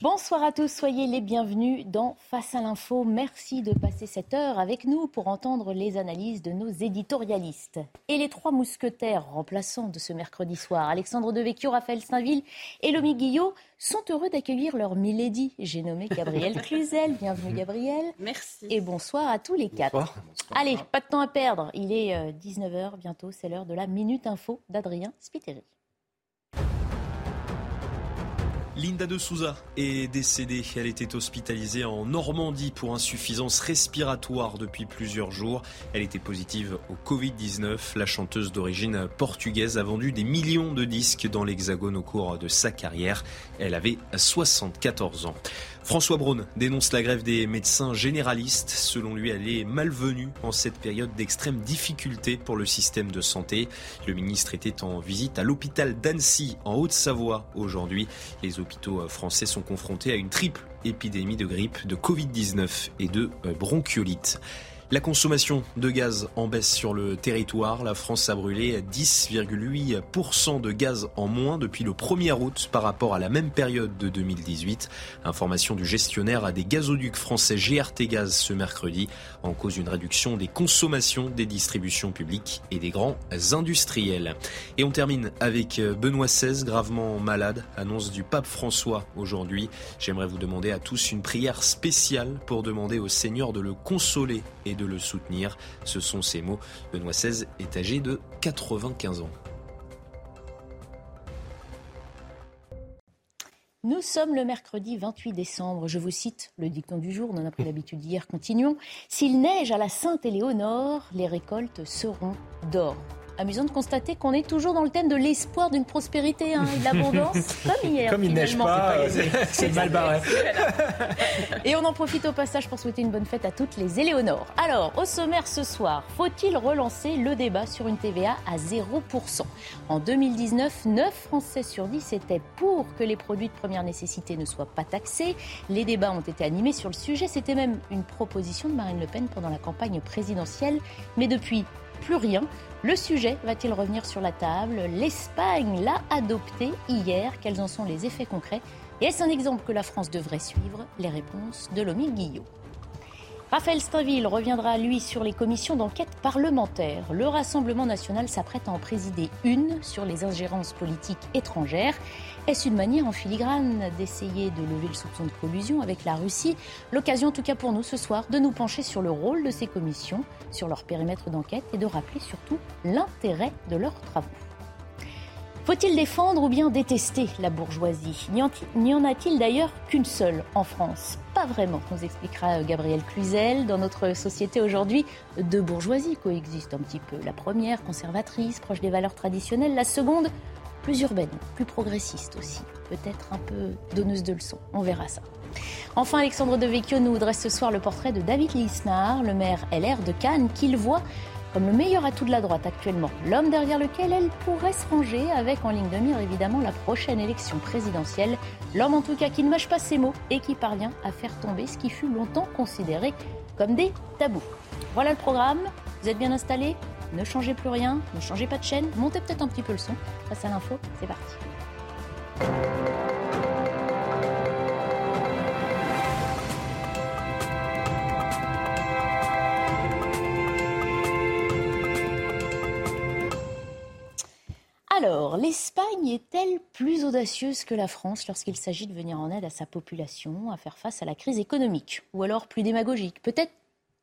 Bonsoir 0.00 0.44
à 0.44 0.52
tous, 0.52 0.68
soyez 0.72 1.08
les 1.08 1.20
bienvenus 1.20 1.84
dans 1.84 2.14
Face 2.30 2.54
à 2.54 2.60
l'info. 2.60 3.02
Merci 3.02 3.62
de 3.62 3.76
passer 3.76 4.06
cette 4.06 4.32
heure 4.32 4.60
avec 4.60 4.84
nous 4.84 5.08
pour 5.08 5.26
entendre 5.26 5.72
les 5.72 5.96
analyses 5.96 6.40
de 6.40 6.52
nos 6.52 6.68
éditorialistes. 6.68 7.80
Et 8.06 8.16
les 8.16 8.28
trois 8.28 8.52
mousquetaires 8.52 9.28
remplaçants 9.32 9.88
de 9.88 9.98
ce 9.98 10.12
mercredi 10.12 10.54
soir, 10.54 10.88
Alexandre 10.88 11.32
Devecchio, 11.32 11.72
Raphaël 11.72 12.00
Stainville 12.00 12.44
et 12.80 12.92
Lomi 12.92 13.16
Guillot, 13.16 13.54
sont 13.76 14.04
heureux 14.08 14.28
d'accueillir 14.30 14.76
leur 14.76 14.94
milady. 14.94 15.56
J'ai 15.58 15.82
nommé 15.82 16.06
Gabriel 16.06 16.54
Cluzel. 16.62 17.14
Bienvenue 17.14 17.54
Gabriel. 17.54 18.04
Merci. 18.20 18.68
Et 18.70 18.80
bonsoir 18.80 19.26
à 19.26 19.40
tous 19.40 19.54
les 19.54 19.68
quatre. 19.68 19.94
Bonsoir. 19.94 20.22
Allez, 20.54 20.78
pas 20.92 21.00
de 21.00 21.06
temps 21.06 21.18
à 21.18 21.26
perdre. 21.26 21.72
Il 21.74 21.90
est 21.90 22.30
19h 22.34 22.98
bientôt, 22.98 23.32
c'est 23.32 23.48
l'heure 23.48 23.66
de 23.66 23.74
la 23.74 23.88
Minute 23.88 24.28
Info 24.28 24.60
d'Adrien 24.68 25.12
Spiteri. 25.18 25.64
Linda 28.78 29.08
de 29.08 29.18
Souza 29.18 29.56
est 29.76 30.06
décédée. 30.06 30.62
Elle 30.76 30.86
était 30.86 31.16
hospitalisée 31.16 31.84
en 31.84 32.06
Normandie 32.06 32.70
pour 32.70 32.94
insuffisance 32.94 33.58
respiratoire 33.58 34.56
depuis 34.56 34.86
plusieurs 34.86 35.32
jours. 35.32 35.62
Elle 35.92 36.02
était 36.02 36.20
positive 36.20 36.78
au 36.88 36.94
Covid-19. 37.04 37.98
La 37.98 38.06
chanteuse 38.06 38.52
d'origine 38.52 39.08
portugaise 39.16 39.78
a 39.78 39.82
vendu 39.82 40.12
des 40.12 40.22
millions 40.22 40.74
de 40.74 40.84
disques 40.84 41.28
dans 41.28 41.42
l'Hexagone 41.42 41.96
au 41.96 42.02
cours 42.02 42.38
de 42.38 42.46
sa 42.46 42.70
carrière. 42.70 43.24
Elle 43.58 43.74
avait 43.74 43.98
74 44.14 45.26
ans. 45.26 45.34
François 45.88 46.18
Braun 46.18 46.46
dénonce 46.58 46.92
la 46.92 47.02
grève 47.02 47.22
des 47.22 47.46
médecins 47.46 47.94
généralistes. 47.94 48.68
Selon 48.68 49.14
lui, 49.14 49.30
elle 49.30 49.48
est 49.48 49.64
malvenue 49.64 50.28
en 50.42 50.52
cette 50.52 50.78
période 50.78 51.08
d'extrême 51.16 51.60
difficulté 51.60 52.36
pour 52.36 52.56
le 52.56 52.66
système 52.66 53.10
de 53.10 53.22
santé. 53.22 53.70
Le 54.06 54.12
ministre 54.12 54.52
était 54.52 54.84
en 54.84 55.00
visite 55.00 55.38
à 55.38 55.44
l'hôpital 55.44 55.98
d'Annecy, 55.98 56.58
en 56.66 56.74
Haute-Savoie, 56.74 57.46
aujourd'hui. 57.54 58.06
Les 58.42 58.60
hôpitaux 58.60 59.08
français 59.08 59.46
sont 59.46 59.62
confrontés 59.62 60.12
à 60.12 60.16
une 60.16 60.28
triple 60.28 60.60
épidémie 60.84 61.38
de 61.38 61.46
grippe, 61.46 61.86
de 61.86 61.96
Covid-19 61.96 62.90
et 62.98 63.08
de 63.08 63.30
bronchiolite. 63.58 64.42
La 64.90 65.00
consommation 65.00 65.64
de 65.76 65.90
gaz 65.90 66.30
en 66.34 66.48
baisse 66.48 66.72
sur 66.72 66.94
le 66.94 67.14
territoire. 67.14 67.84
La 67.84 67.92
France 67.92 68.30
a 68.30 68.34
brûlé 68.34 68.80
10,8% 68.80 70.62
de 70.62 70.72
gaz 70.72 71.10
en 71.14 71.26
moins 71.26 71.58
depuis 71.58 71.84
le 71.84 71.90
1er 71.90 72.32
août 72.32 72.70
par 72.72 72.84
rapport 72.84 73.14
à 73.14 73.18
la 73.18 73.28
même 73.28 73.50
période 73.50 73.98
de 73.98 74.08
2018. 74.08 74.88
Information 75.24 75.74
du 75.74 75.84
gestionnaire 75.84 76.46
à 76.46 76.52
des 76.52 76.64
gazoducs 76.64 77.16
français 77.16 77.56
GRT 77.56 78.04
Gaz 78.08 78.34
ce 78.34 78.54
mercredi. 78.54 79.10
En 79.42 79.52
cause 79.52 79.76
une 79.76 79.90
réduction 79.90 80.38
des 80.38 80.48
consommations 80.48 81.28
des 81.28 81.44
distributions 81.44 82.10
publiques 82.10 82.62
et 82.70 82.78
des 82.78 82.88
grands 82.88 83.18
industriels. 83.52 84.36
Et 84.78 84.84
on 84.84 84.90
termine 84.90 85.32
avec 85.38 85.82
Benoît 86.00 86.28
XVI, 86.28 86.64
gravement 86.64 87.18
malade. 87.18 87.62
Annonce 87.76 88.10
du 88.10 88.22
pape 88.22 88.46
François 88.46 89.04
aujourd'hui. 89.16 89.68
J'aimerais 89.98 90.26
vous 90.26 90.38
demander 90.38 90.70
à 90.70 90.78
tous 90.78 91.12
une 91.12 91.20
prière 91.20 91.62
spéciale 91.62 92.40
pour 92.46 92.62
demander 92.62 92.98
au 92.98 93.08
Seigneur 93.08 93.52
de 93.52 93.60
le 93.60 93.74
consoler 93.74 94.42
et 94.64 94.77
de 94.78 94.86
le 94.86 94.98
soutenir. 94.98 95.58
Ce 95.84 96.00
sont 96.00 96.22
ces 96.22 96.40
mots. 96.40 96.58
Benoît 96.92 97.12
XVI 97.12 97.44
est 97.58 97.76
âgé 97.76 98.00
de 98.00 98.20
95 98.40 99.20
ans. 99.20 99.30
Nous 103.84 104.02
sommes 104.02 104.34
le 104.34 104.44
mercredi 104.44 104.96
28 104.96 105.32
décembre. 105.32 105.88
Je 105.88 105.98
vous 105.98 106.10
cite 106.10 106.52
le 106.58 106.68
dicton 106.68 106.98
du 106.98 107.12
jour, 107.12 107.30
on 107.32 107.38
en 107.38 107.46
a 107.46 107.50
pris 107.50 107.64
l'habitude 107.64 108.04
hier, 108.04 108.26
continuons. 108.26 108.76
S'il 109.08 109.40
neige 109.40 109.70
à 109.70 109.78
la 109.78 109.88
Sainte-Éléonore, 109.88 111.08
les 111.12 111.26
récoltes 111.26 111.84
seront 111.84 112.34
d'or 112.72 112.96
amusant 113.38 113.64
de 113.64 113.70
constater 113.70 114.16
qu'on 114.16 114.32
est 114.32 114.46
toujours 114.46 114.74
dans 114.74 114.82
le 114.82 114.90
thème 114.90 115.08
de 115.08 115.16
l'espoir 115.16 115.70
d'une 115.70 115.84
prospérité 115.84 116.54
hein, 116.54 116.66
et 116.74 116.78
de 116.78 116.84
l'abondance, 116.84 117.36
comme 117.64 117.90
hier. 117.90 118.10
Comme 118.10 118.24
il 118.24 118.34
neige 118.34 118.58
pas, 118.58 118.96
c'est 119.50 119.74
mal 119.74 119.88
barré. 119.88 120.20
et 121.64 121.76
on 121.76 121.84
en 121.84 121.92
profite 121.92 122.26
au 122.26 122.32
passage 122.32 122.68
pour 122.68 122.78
souhaiter 122.78 123.02
une 123.02 123.10
bonne 123.10 123.24
fête 123.24 123.44
à 123.44 123.52
toutes 123.52 123.76
les 123.76 124.00
Éléonores. 124.00 124.46
Alors, 124.62 124.92
au 124.96 125.04
sommaire 125.04 125.46
ce 125.46 125.62
soir, 125.62 126.02
faut-il 126.16 126.56
relancer 126.56 127.16
le 127.16 127.36
débat 127.36 127.66
sur 127.66 127.86
une 127.86 127.96
TVA 127.96 128.36
à 128.46 128.56
0% 128.56 129.42
En 129.88 130.00
2019, 130.00 130.86
9 130.86 131.14
Français 131.14 131.62
sur 131.62 131.86
10 131.86 132.12
étaient 132.12 132.42
pour 132.56 132.86
que 132.98 133.04
les 133.04 133.16
produits 133.16 133.48
de 133.48 133.52
première 133.52 133.84
nécessité 133.84 134.36
ne 134.36 134.44
soient 134.44 134.66
pas 134.66 134.84
taxés. 134.84 135.36
Les 135.70 135.84
débats 135.84 136.12
ont 136.12 136.20
été 136.20 136.44
animés 136.44 136.72
sur 136.72 136.88
le 136.88 136.94
sujet. 136.94 137.28
C'était 137.28 137.54
même 137.54 137.78
une 137.90 138.02
proposition 138.02 138.68
de 138.68 138.74
Marine 138.74 138.98
Le 138.98 139.06
Pen 139.06 139.28
pendant 139.32 139.48
la 139.48 139.58
campagne 139.58 140.00
présidentielle. 140.00 140.78
Mais 141.16 141.28
depuis, 141.28 141.64
plus 142.00 142.16
rien. 142.16 142.42
Le 142.84 142.94
sujet 142.94 143.36
va-t-il 143.42 143.72
revenir 143.72 144.06
sur 144.06 144.20
la 144.20 144.30
table? 144.30 144.80
L'Espagne 144.94 145.82
l'a 145.82 146.00
adopté 146.10 146.70
hier. 146.88 147.32
Quels 147.40 147.60
en 147.60 147.66
sont 147.66 147.84
les 147.84 148.06
effets 148.06 148.24
concrets? 148.24 148.60
Et 149.00 149.06
est-ce 149.06 149.20
un 149.20 149.28
exemple 149.28 149.64
que 149.66 149.72
la 149.72 149.82
France 149.82 150.10
devrait 150.10 150.38
suivre? 150.38 150.86
Les 151.00 151.08
réponses 151.08 151.70
de 151.74 151.82
Lomi 151.82 152.12
Guillot. 152.12 152.44
Raphaël 153.50 153.80
Stainville 153.80 154.28
reviendra, 154.28 154.78
lui, 154.78 155.00
sur 155.00 155.24
les 155.24 155.32
commissions 155.32 155.74
d'enquête 155.74 156.14
parlementaire. 156.22 157.02
Le 157.12 157.26
Rassemblement 157.26 157.86
national 157.86 158.28
s'apprête 158.28 158.68
à 158.68 158.70
en 158.70 158.78
présider 158.78 159.28
une 159.42 159.82
sur 159.82 160.04
les 160.04 160.22
ingérences 160.22 160.72
politiques 160.72 161.16
étrangères. 161.34 161.94
Est-ce 162.48 162.66
une 162.66 162.76
manière 162.76 163.06
en 163.06 163.12
filigrane 163.12 163.90
d'essayer 163.98 164.50
de 164.50 164.62
lever 164.62 164.88
le 164.88 164.94
soupçon 164.94 165.26
de 165.26 165.30
collusion 165.38 165.82
avec 165.82 166.06
la 166.06 166.14
Russie 166.14 166.56
L'occasion, 166.92 167.28
en 167.28 167.30
tout 167.30 167.42
cas 167.42 167.54
pour 167.54 167.72
nous, 167.72 167.82
ce 167.82 167.98
soir, 167.98 168.24
de 168.30 168.38
nous 168.38 168.52
pencher 168.52 168.82
sur 168.82 169.02
le 169.02 169.10
rôle 169.10 169.44
de 169.44 169.50
ces 169.50 169.66
commissions, 169.66 170.24
sur 170.50 170.66
leur 170.66 170.84
périmètre 170.84 171.28
d'enquête 171.28 171.64
et 171.74 171.76
de 171.76 171.84
rappeler 171.84 172.20
surtout 172.20 172.56
l'intérêt 172.86 173.52
de 173.68 173.76
leurs 173.76 174.00
travaux. 174.00 174.28
Faut-il 175.66 175.94
défendre 175.94 176.42
ou 176.42 176.48
bien 176.48 176.70
détester 176.70 177.26
la 177.38 177.50
bourgeoisie 177.50 178.30
N'y 178.74 178.94
en 178.94 179.04
a-t-il 179.04 179.38
d'ailleurs 179.38 179.70
qu'une 179.88 180.06
seule 180.06 180.42
en 180.54 180.64
France? 180.64 181.18
Pas 181.34 181.44
vraiment, 181.44 181.82
nous 181.90 182.02
expliquera 182.02 182.62
Gabriel 182.62 183.02
Cluzel. 183.02 183.66
Dans 183.66 183.76
notre 183.76 184.16
société 184.16 184.62
aujourd'hui, 184.62 185.04
deux 185.36 185.60
bourgeoisies 185.60 186.16
coexistent 186.16 186.72
un 186.72 186.78
petit 186.78 187.00
peu. 187.00 187.18
La 187.26 187.34
première, 187.34 187.84
conservatrice, 187.84 188.58
proche 188.58 188.80
des 188.80 188.88
valeurs 188.88 189.14
traditionnelles. 189.14 189.74
La 189.74 189.84
seconde, 189.84 190.28
plus 190.82 191.00
urbaine, 191.02 191.28
plus 191.54 191.64
progressiste 191.64 192.36
aussi. 192.36 192.60
Peut-être 192.88 193.28
un 193.32 193.38
peu 193.38 193.72
donneuse 193.94 194.22
de 194.22 194.32
leçons. 194.32 194.58
On 194.72 194.80
verra 194.80 195.08
ça. 195.08 195.22
Enfin, 195.96 196.18
Alexandre 196.18 196.56
Devecchio 196.56 197.00
nous 197.00 197.18
dresse 197.18 197.40
ce 197.40 197.48
soir 197.48 197.70
le 197.70 197.80
portrait 197.80 198.12
de 198.12 198.20
David 198.20 198.52
Lisnard, 198.54 199.22
le 199.22 199.34
maire 199.34 199.66
LR 199.72 199.98
de 199.98 200.12
Cannes, 200.12 200.48
qu'il 200.54 200.76
voit 200.76 201.02
comme 201.52 201.66
le 201.66 201.72
meilleur 201.72 202.04
atout 202.04 202.26
de 202.26 202.30
la 202.30 202.40
droite 202.40 202.66
actuellement, 202.66 203.10
l'homme 203.26 203.50
derrière 203.50 203.78
lequel 203.78 204.12
elle 204.12 204.28
pourrait 204.44 204.72
se 204.72 204.86
ranger 204.88 205.30
avec 205.32 205.64
en 205.64 205.70
ligne 205.70 205.88
de 205.88 205.96
mire 205.96 206.18
évidemment 206.20 206.60
la 206.60 206.72
prochaine 206.72 207.20
élection 207.20 207.56
présidentielle, 207.58 208.36
l'homme 208.74 208.94
en 208.94 209.00
tout 209.00 209.16
cas 209.16 209.30
qui 209.30 209.42
ne 209.42 209.48
mâche 209.48 209.68
pas 209.68 209.78
ses 209.78 209.98
mots 209.98 210.12
et 210.30 210.40
qui 210.40 210.54
parvient 210.54 210.92
à 211.04 211.10
faire 211.10 211.34
tomber 211.40 211.66
ce 211.66 211.78
qui 211.78 211.88
fut 211.88 212.08
longtemps 212.08 212.46
considéré 212.56 213.14
comme 213.56 213.74
des 213.74 213.92
tabous. 214.18 214.42
Voilà 214.94 215.10
le 215.10 215.16
programme, 215.16 215.60
vous 216.02 216.08
êtes 216.08 216.18
bien 216.18 216.32
installés? 216.32 216.76
Ne 217.12 217.24
changez 217.24 217.54
plus 217.54 217.68
rien, 217.68 218.00
ne 218.14 218.20
changez 218.20 218.46
pas 218.46 218.58
de 218.58 218.64
chaîne, 218.64 218.88
montez 218.96 219.20
peut-être 219.20 219.42
un 219.42 219.48
petit 219.48 219.62
peu 219.62 219.72
le 219.72 219.78
son. 219.78 219.94
Face 220.28 220.44
à 220.44 220.48
l'info, 220.48 220.78
c'est 221.00 221.06
parti. 221.06 221.34
Alors, 235.00 235.36
l'Espagne 235.36 236.08
est-elle 236.08 236.58
plus 236.72 237.04
audacieuse 237.04 237.62
que 237.62 237.76
la 237.76 237.86
France 237.86 238.26
lorsqu'il 238.26 238.56
s'agit 238.56 238.88
de 238.88 238.92
venir 238.92 239.20
en 239.20 239.30
aide 239.30 239.44
à 239.44 239.50
sa 239.50 239.64
population, 239.64 240.50
à 240.50 240.56
faire 240.56 240.76
face 240.76 241.02
à 241.02 241.04
la 241.04 241.14
crise 241.14 241.38
économique? 241.38 242.02
Ou 242.14 242.24
alors 242.24 242.48
plus 242.48 242.64
démagogique? 242.64 243.22
Peut-être 243.22 243.52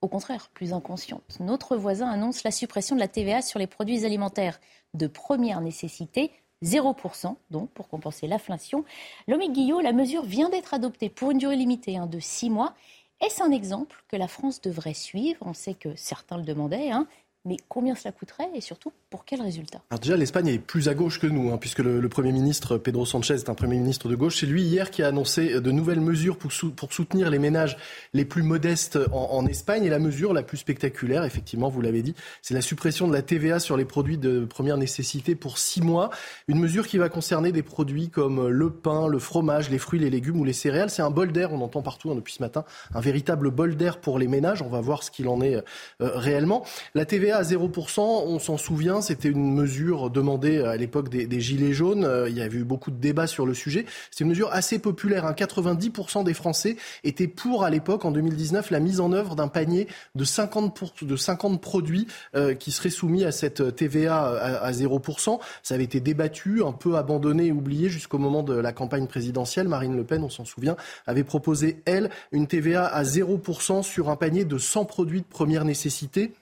au 0.05 0.07
contraire, 0.07 0.49
plus 0.53 0.71
inconsciente. 0.71 1.37
Notre 1.39 1.75
voisin 1.75 2.07
annonce 2.07 2.43
la 2.43 2.51
suppression 2.51 2.95
de 2.95 2.99
la 2.99 3.07
TVA 3.07 3.41
sur 3.41 3.57
les 3.57 3.65
produits 3.65 4.05
alimentaires 4.05 4.59
de 4.93 5.07
première 5.07 5.61
nécessité, 5.61 6.31
0%, 6.63 7.35
donc 7.49 7.71
pour 7.71 7.87
compenser 7.89 8.27
l'inflation. 8.27 8.85
Lomique 9.27 9.53
Guillot, 9.53 9.81
la 9.81 9.93
mesure 9.93 10.23
vient 10.23 10.49
d'être 10.49 10.75
adoptée 10.75 11.09
pour 11.09 11.31
une 11.31 11.39
durée 11.39 11.55
limitée 11.55 11.97
hein, 11.97 12.05
de 12.05 12.19
6 12.19 12.51
mois. 12.51 12.75
Est-ce 13.19 13.41
un 13.41 13.49
exemple 13.49 14.03
que 14.07 14.15
la 14.15 14.27
France 14.27 14.61
devrait 14.61 14.93
suivre? 14.93 15.39
On 15.41 15.55
sait 15.55 15.73
que 15.73 15.95
certains 15.95 16.37
le 16.37 16.43
demandaient. 16.43 16.91
Hein 16.91 17.07
Mais 17.45 17.57
combien 17.69 17.93
cela 17.93 18.11
coûterait 18.11 18.49
et 18.55 18.61
surtout 18.61 18.91
pour 19.11 19.23
quel 19.23 19.39
résultat? 19.39 19.79
Alors 19.91 19.99
déjà, 19.99 20.17
l'Espagne 20.17 20.47
est 20.47 20.57
plus 20.57 20.89
à 20.89 20.95
gauche 20.95 21.19
que 21.19 21.27
nous, 21.27 21.51
hein, 21.51 21.57
puisque 21.57 21.79
le, 21.79 22.09
Premier 22.09 22.31
ministre 22.31 22.77
Pedro 22.77 23.05
Sanchez 23.05 23.35
est 23.35 23.49
un 23.49 23.53
Premier 23.53 23.77
ministre 23.77 24.09
de 24.09 24.15
gauche. 24.15 24.39
C'est 24.39 24.45
lui 24.47 24.63
hier 24.63 24.89
qui 24.89 25.03
a 25.03 25.07
annoncé 25.07 25.61
de 25.61 25.71
nouvelles 25.71 25.99
mesures 25.99 26.37
pour, 26.37 26.51
pour 26.75 26.93
soutenir 26.93 27.29
les 27.29 27.37
ménages 27.37 27.77
les 28.13 28.25
plus 28.25 28.41
modestes 28.41 28.97
en, 29.11 29.29
en, 29.31 29.45
Espagne. 29.45 29.83
Et 29.83 29.89
la 29.89 29.99
mesure 29.99 30.33
la 30.33 30.41
plus 30.41 30.57
spectaculaire, 30.57 31.23
effectivement, 31.23 31.69
vous 31.69 31.81
l'avez 31.81 32.01
dit, 32.01 32.15
c'est 32.41 32.55
la 32.55 32.61
suppression 32.61 33.07
de 33.07 33.13
la 33.13 33.21
TVA 33.21 33.59
sur 33.59 33.77
les 33.77 33.85
produits 33.85 34.17
de 34.17 34.45
première 34.45 34.77
nécessité 34.77 35.35
pour 35.35 35.59
six 35.59 35.81
mois. 35.81 36.09
Une 36.47 36.59
mesure 36.59 36.87
qui 36.87 36.97
va 36.97 37.09
concerner 37.09 37.51
des 37.51 37.63
produits 37.63 38.09
comme 38.09 38.47
le 38.47 38.71
pain, 38.71 39.07
le 39.07 39.19
fromage, 39.19 39.69
les 39.69 39.77
fruits, 39.77 39.99
les 39.99 40.09
légumes 40.09 40.39
ou 40.39 40.45
les 40.45 40.53
céréales. 40.53 40.89
C'est 40.89 41.03
un 41.03 41.11
bol 41.11 41.31
d'air, 41.31 41.53
on 41.53 41.61
entend 41.61 41.83
partout 41.83 42.09
hein, 42.09 42.15
depuis 42.15 42.33
ce 42.33 42.41
matin, 42.41 42.65
un 42.93 43.01
véritable 43.01 43.51
bol 43.51 43.75
d'air 43.75 43.99
pour 43.99 44.17
les 44.17 44.27
ménages. 44.27 44.63
On 44.63 44.69
va 44.69 44.81
voir 44.81 45.03
ce 45.03 45.11
qu'il 45.11 45.27
en 45.27 45.41
est 45.41 45.55
euh, 45.55 45.61
réellement. 45.99 46.65
La 46.95 47.05
TVA 47.05 47.34
à 47.37 47.43
0%, 47.43 47.99
on 47.99 48.39
s'en 48.39 48.57
souvient, 48.57 49.01
c'était 49.01 49.29
une 49.29 49.53
mesure 49.53 50.09
demandée 50.09 50.59
à 50.61 50.75
l'époque 50.75 51.09
des, 51.09 51.39
Gilets 51.39 51.73
jaunes. 51.73 52.03
Euh, 52.03 52.29
il 52.29 52.37
y 52.37 52.41
avait 52.41 52.59
eu 52.59 52.63
beaucoup 52.63 52.91
de 52.91 52.97
débats 52.97 53.27
sur 53.27 53.45
le 53.45 53.53
sujet. 53.53 53.85
C'est 54.11 54.23
une 54.23 54.29
mesure 54.29 54.49
assez 54.51 54.79
populaire. 54.79 55.25
90% 55.25 56.19
hein. 56.19 56.23
des 56.23 56.33
Français 56.33 56.77
étaient 57.03 57.27
pour, 57.27 57.63
à 57.63 57.69
l'époque, 57.69 58.05
en 58.05 58.11
2019, 58.11 58.71
la 58.71 58.79
mise 58.79 58.99
en 58.99 59.11
œuvre 59.11 59.35
d'un 59.35 59.47
panier 59.47 59.87
de 60.15 60.23
50, 60.23 61.03
de 61.03 61.15
50 61.15 61.61
produits 61.61 62.07
euh, 62.35 62.53
qui 62.53 62.71
seraient 62.71 62.89
soumis 62.89 63.23
à 63.23 63.31
cette 63.31 63.75
TVA 63.75 64.25
à, 64.61 64.71
0%. 64.71 65.39
Ça 65.63 65.75
avait 65.75 65.83
été 65.83 65.99
débattu, 65.99 66.63
un 66.63 66.71
peu 66.71 66.95
abandonné 66.95 67.47
et 67.47 67.51
oublié 67.51 67.89
jusqu'au 67.89 68.17
moment 68.17 68.43
de 68.43 68.53
la 68.53 68.71
campagne 68.71 69.07
présidentielle. 69.07 69.67
Marine 69.67 69.95
Le 69.95 70.03
Pen, 70.03 70.23
on 70.23 70.29
s'en 70.29 70.45
souvient, 70.45 70.75
avait 71.05 71.23
proposé, 71.23 71.81
elle, 71.85 72.09
une 72.31 72.47
TVA 72.47 72.85
à 72.85 73.03
0% 73.03 73.83
sur 73.83 74.09
un 74.09 74.15
panier 74.15 74.45
de 74.45 74.57
100 74.57 74.85
produits 74.85 75.21
de 75.21 75.27
première 75.27 75.65
nécessité. 75.65 76.33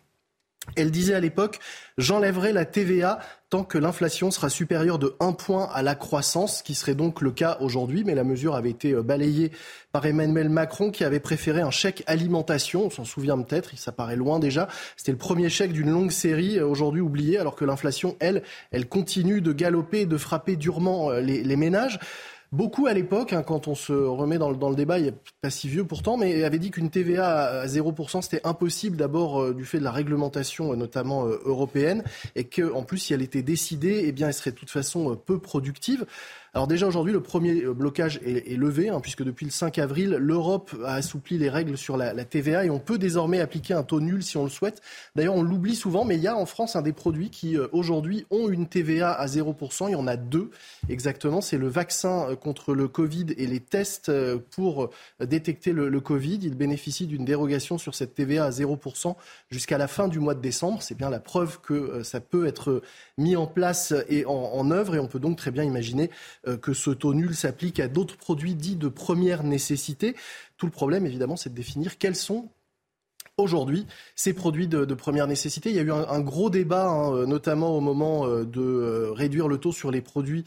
Elle 0.75 0.92
disait 0.92 1.13
à 1.13 1.19
l'époque 1.19 1.60
J'enlèverai 1.98 2.54
la 2.54 2.65
TVA 2.65 3.19
tant 3.51 3.63
que 3.63 3.77
l'inflation 3.77 4.31
sera 4.31 4.50
supérieure 4.50 4.98
de 4.98 5.15
1 5.19 5.33
point 5.33 5.69
à 5.71 5.83
la 5.83 5.94
croissance, 5.94 6.57
ce 6.57 6.63
qui 6.63 6.74
serait 6.74 6.95
donc 6.95 7.21
le 7.21 7.30
cas 7.30 7.57
aujourd'hui. 7.60 8.04
Mais 8.04 8.15
la 8.15 8.24
mesure 8.24 8.56
avait 8.56 8.71
été 8.71 8.94
euh, 8.94 9.04
balayée 9.04 9.51
par 9.92 10.04
Emmanuel 10.07 10.50
Macron 10.50 10.89
qui 10.89 11.04
avait 11.04 11.19
préféré 11.19 11.62
un 11.62 11.69
chèque 11.69 12.04
alimentation. 12.07 12.86
On 12.86 12.89
s'en 12.89 13.06
souvient 13.06 13.39
peut-être, 13.39 13.77
ça 13.77 13.92
paraît 13.92 14.15
loin 14.15 14.39
déjà. 14.39 14.68
C'était 14.98 15.12
le 15.12 15.19
premier 15.19 15.50
chèque 15.50 15.71
d'une 15.71 15.92
longue 15.92 16.10
série, 16.10 16.57
euh, 16.57 16.66
aujourd'hui 16.66 17.01
oublié, 17.01 17.38
alors 17.38 17.56
que 17.56 17.63
l'inflation, 17.63 18.16
elle, 18.19 18.42
elle 18.71 18.88
continue 18.88 19.42
de 19.42 19.54
galoper 19.54 20.01
et 20.01 20.06
de 20.07 20.18
frapper 20.18 20.56
durement 20.56 21.12
euh, 21.12 21.21
les, 21.21 21.44
les 21.44 21.56
ménages. 21.56 22.00
Beaucoup 22.54 22.86
à 22.86 22.94
l'époque, 22.94 23.34
hein, 23.34 23.42
quand 23.42 23.68
on 23.68 23.74
se 23.74 23.94
remet 23.94 24.38
dans 24.38 24.52
le, 24.52 24.76
débat, 24.76 25.00
il 25.00 25.06
n'est 25.06 25.16
pas 25.42 25.50
si 25.50 25.68
vieux 25.68 25.86
pourtant, 25.86 26.18
mais 26.18 26.44
avait 26.44 26.60
dit 26.60 26.70
qu'une 26.70 26.92
TVA 26.92 27.62
à 27.62 27.66
0%, 27.66 28.22
c'était 28.22 28.42
impossible 28.44 28.96
d'abord 28.96 29.42
euh, 29.42 29.56
du 29.56 29.66
fait 29.66 29.80
de 29.80 29.84
la 29.84 29.92
réglementation, 29.92 30.72
euh, 30.72 30.76
notamment 30.76 31.26
euh, 31.26 31.42
européenne, 31.46 32.04
et 32.36 32.44
qu'en 32.44 32.84
plus, 32.84 33.00
si 33.00 33.14
elle 33.16 33.24
était 33.24 33.42
décidée, 33.42 34.04
eh 34.06 34.12
bien, 34.12 34.28
elle 34.28 34.36
serait 34.36 34.52
de 34.52 34.56
toute 34.56 34.70
façon 34.70 35.16
peu 35.16 35.40
productive. 35.40 36.06
Alors 36.56 36.68
déjà 36.68 36.86
aujourd'hui, 36.86 37.12
le 37.12 37.20
premier 37.20 37.64
euh, 37.64 37.74
blocage 37.74 38.20
est, 38.24 38.58
levé, 38.58 38.90
hein, 38.90 39.00
puisque 39.02 39.24
depuis 39.24 39.44
le 39.46 39.52
5 39.52 39.80
avril, 39.80 40.12
l'Europe 40.20 40.76
a 40.86 40.94
assoupli 40.94 41.40
les 41.40 41.50
règles 41.50 41.80
sur 41.80 41.98
la, 41.98 42.14
TVA 42.26 42.66
et 42.66 42.70
on 42.70 42.78
peut 42.78 43.00
désormais 43.00 43.40
appliquer 43.40 43.74
un 43.74 43.82
taux 43.82 44.00
nul 44.00 44.22
si 44.22 44.38
on 44.38 44.44
le 44.44 44.52
souhaite. 44.52 44.80
D'ailleurs, 45.16 45.34
on 45.34 45.42
l'oublie 45.42 45.74
souvent, 45.74 46.06
mais 46.06 46.16
il 46.16 46.22
y 46.22 46.28
a 46.28 46.38
en 46.38 46.46
France 46.46 46.76
un 46.76 46.84
des 46.84 46.94
produits 46.94 47.32
qui 47.32 47.58
euh, 47.58 47.68
aujourd'hui 47.72 48.28
ont 48.30 48.50
une 48.50 48.68
TVA 48.68 49.12
à 49.12 49.26
0%. 49.26 49.88
Il 49.88 49.94
y 49.94 49.96
en 49.96 50.06
a 50.06 50.16
deux 50.16 50.52
exactement. 50.90 51.42
C'est 51.42 51.58
le 51.58 51.68
vaccin 51.68 52.30
euh, 52.30 52.36
contre 52.36 52.76
le 52.76 52.88
Covid 52.88 53.34
et 53.36 53.48
les 53.48 53.60
tests 53.60 54.12
pour 54.52 54.92
détecter 55.20 55.72
le, 55.72 56.00
Covid. 56.02 56.40
Il 56.44 56.56
bénéficie 56.56 57.08
d'une 57.08 57.26
dérogation 57.26 57.80
sur 57.80 57.96
cette 57.96 58.14
TVA 58.14 58.46
à 58.46 58.50
0% 58.52 59.16
jusqu'à 59.50 59.80
la 59.80 59.88
fin 59.88 60.08
du 60.08 60.20
mois 60.20 60.36
de 60.36 60.42
décembre. 60.42 60.84
C'est 60.84 60.98
bien 60.98 61.10
la 61.10 61.20
preuve 61.20 61.60
que 61.62 62.04
ça 62.04 62.20
peut 62.20 62.46
être 62.46 62.84
mis 63.18 63.36
en 63.36 63.48
place 63.48 63.94
et 64.08 64.26
en, 64.26 64.34
en 64.34 64.70
œuvre 64.70 64.96
et 64.96 65.00
on 65.00 65.08
peut 65.08 65.20
donc 65.20 65.38
très 65.38 65.50
bien 65.50 65.64
imaginer 65.64 66.12
que 66.62 66.74
ce 66.74 66.92
taux 66.92 67.13
nul 67.13 67.36
s'applique 67.36 67.80
à 67.80 67.88
d'autres 67.88 68.18
produits 68.18 68.56
dits 68.56 68.75
de 68.75 68.88
première 68.88 69.44
nécessité. 69.44 70.16
Tout 70.57 70.66
le 70.66 70.72
problème, 70.72 71.06
évidemment, 71.06 71.36
c'est 71.36 71.50
de 71.50 71.56
définir 71.56 71.98
quels 71.98 72.16
sont 72.16 72.50
aujourd'hui 73.38 73.88
ces 74.16 74.34
produits 74.34 74.68
de, 74.68 74.86
première 74.94 75.28
nécessité. 75.28 75.69
Il 75.69 75.75
y 75.75 75.80
a 75.80 75.81
eu 75.81 75.92
un, 75.92 76.19
gros 76.19 76.50
débat, 76.50 76.88
hein, 76.88 77.16
euh, 77.16 77.25
notamment 77.25 77.75
au 77.75 77.80
moment 77.80 78.28
euh, 78.28 78.44
de 78.44 79.10
réduire 79.12 79.48
le 79.48 79.57
taux 79.57 79.72
sur 79.72 79.92
les 79.92 80.01
produits 80.01 80.45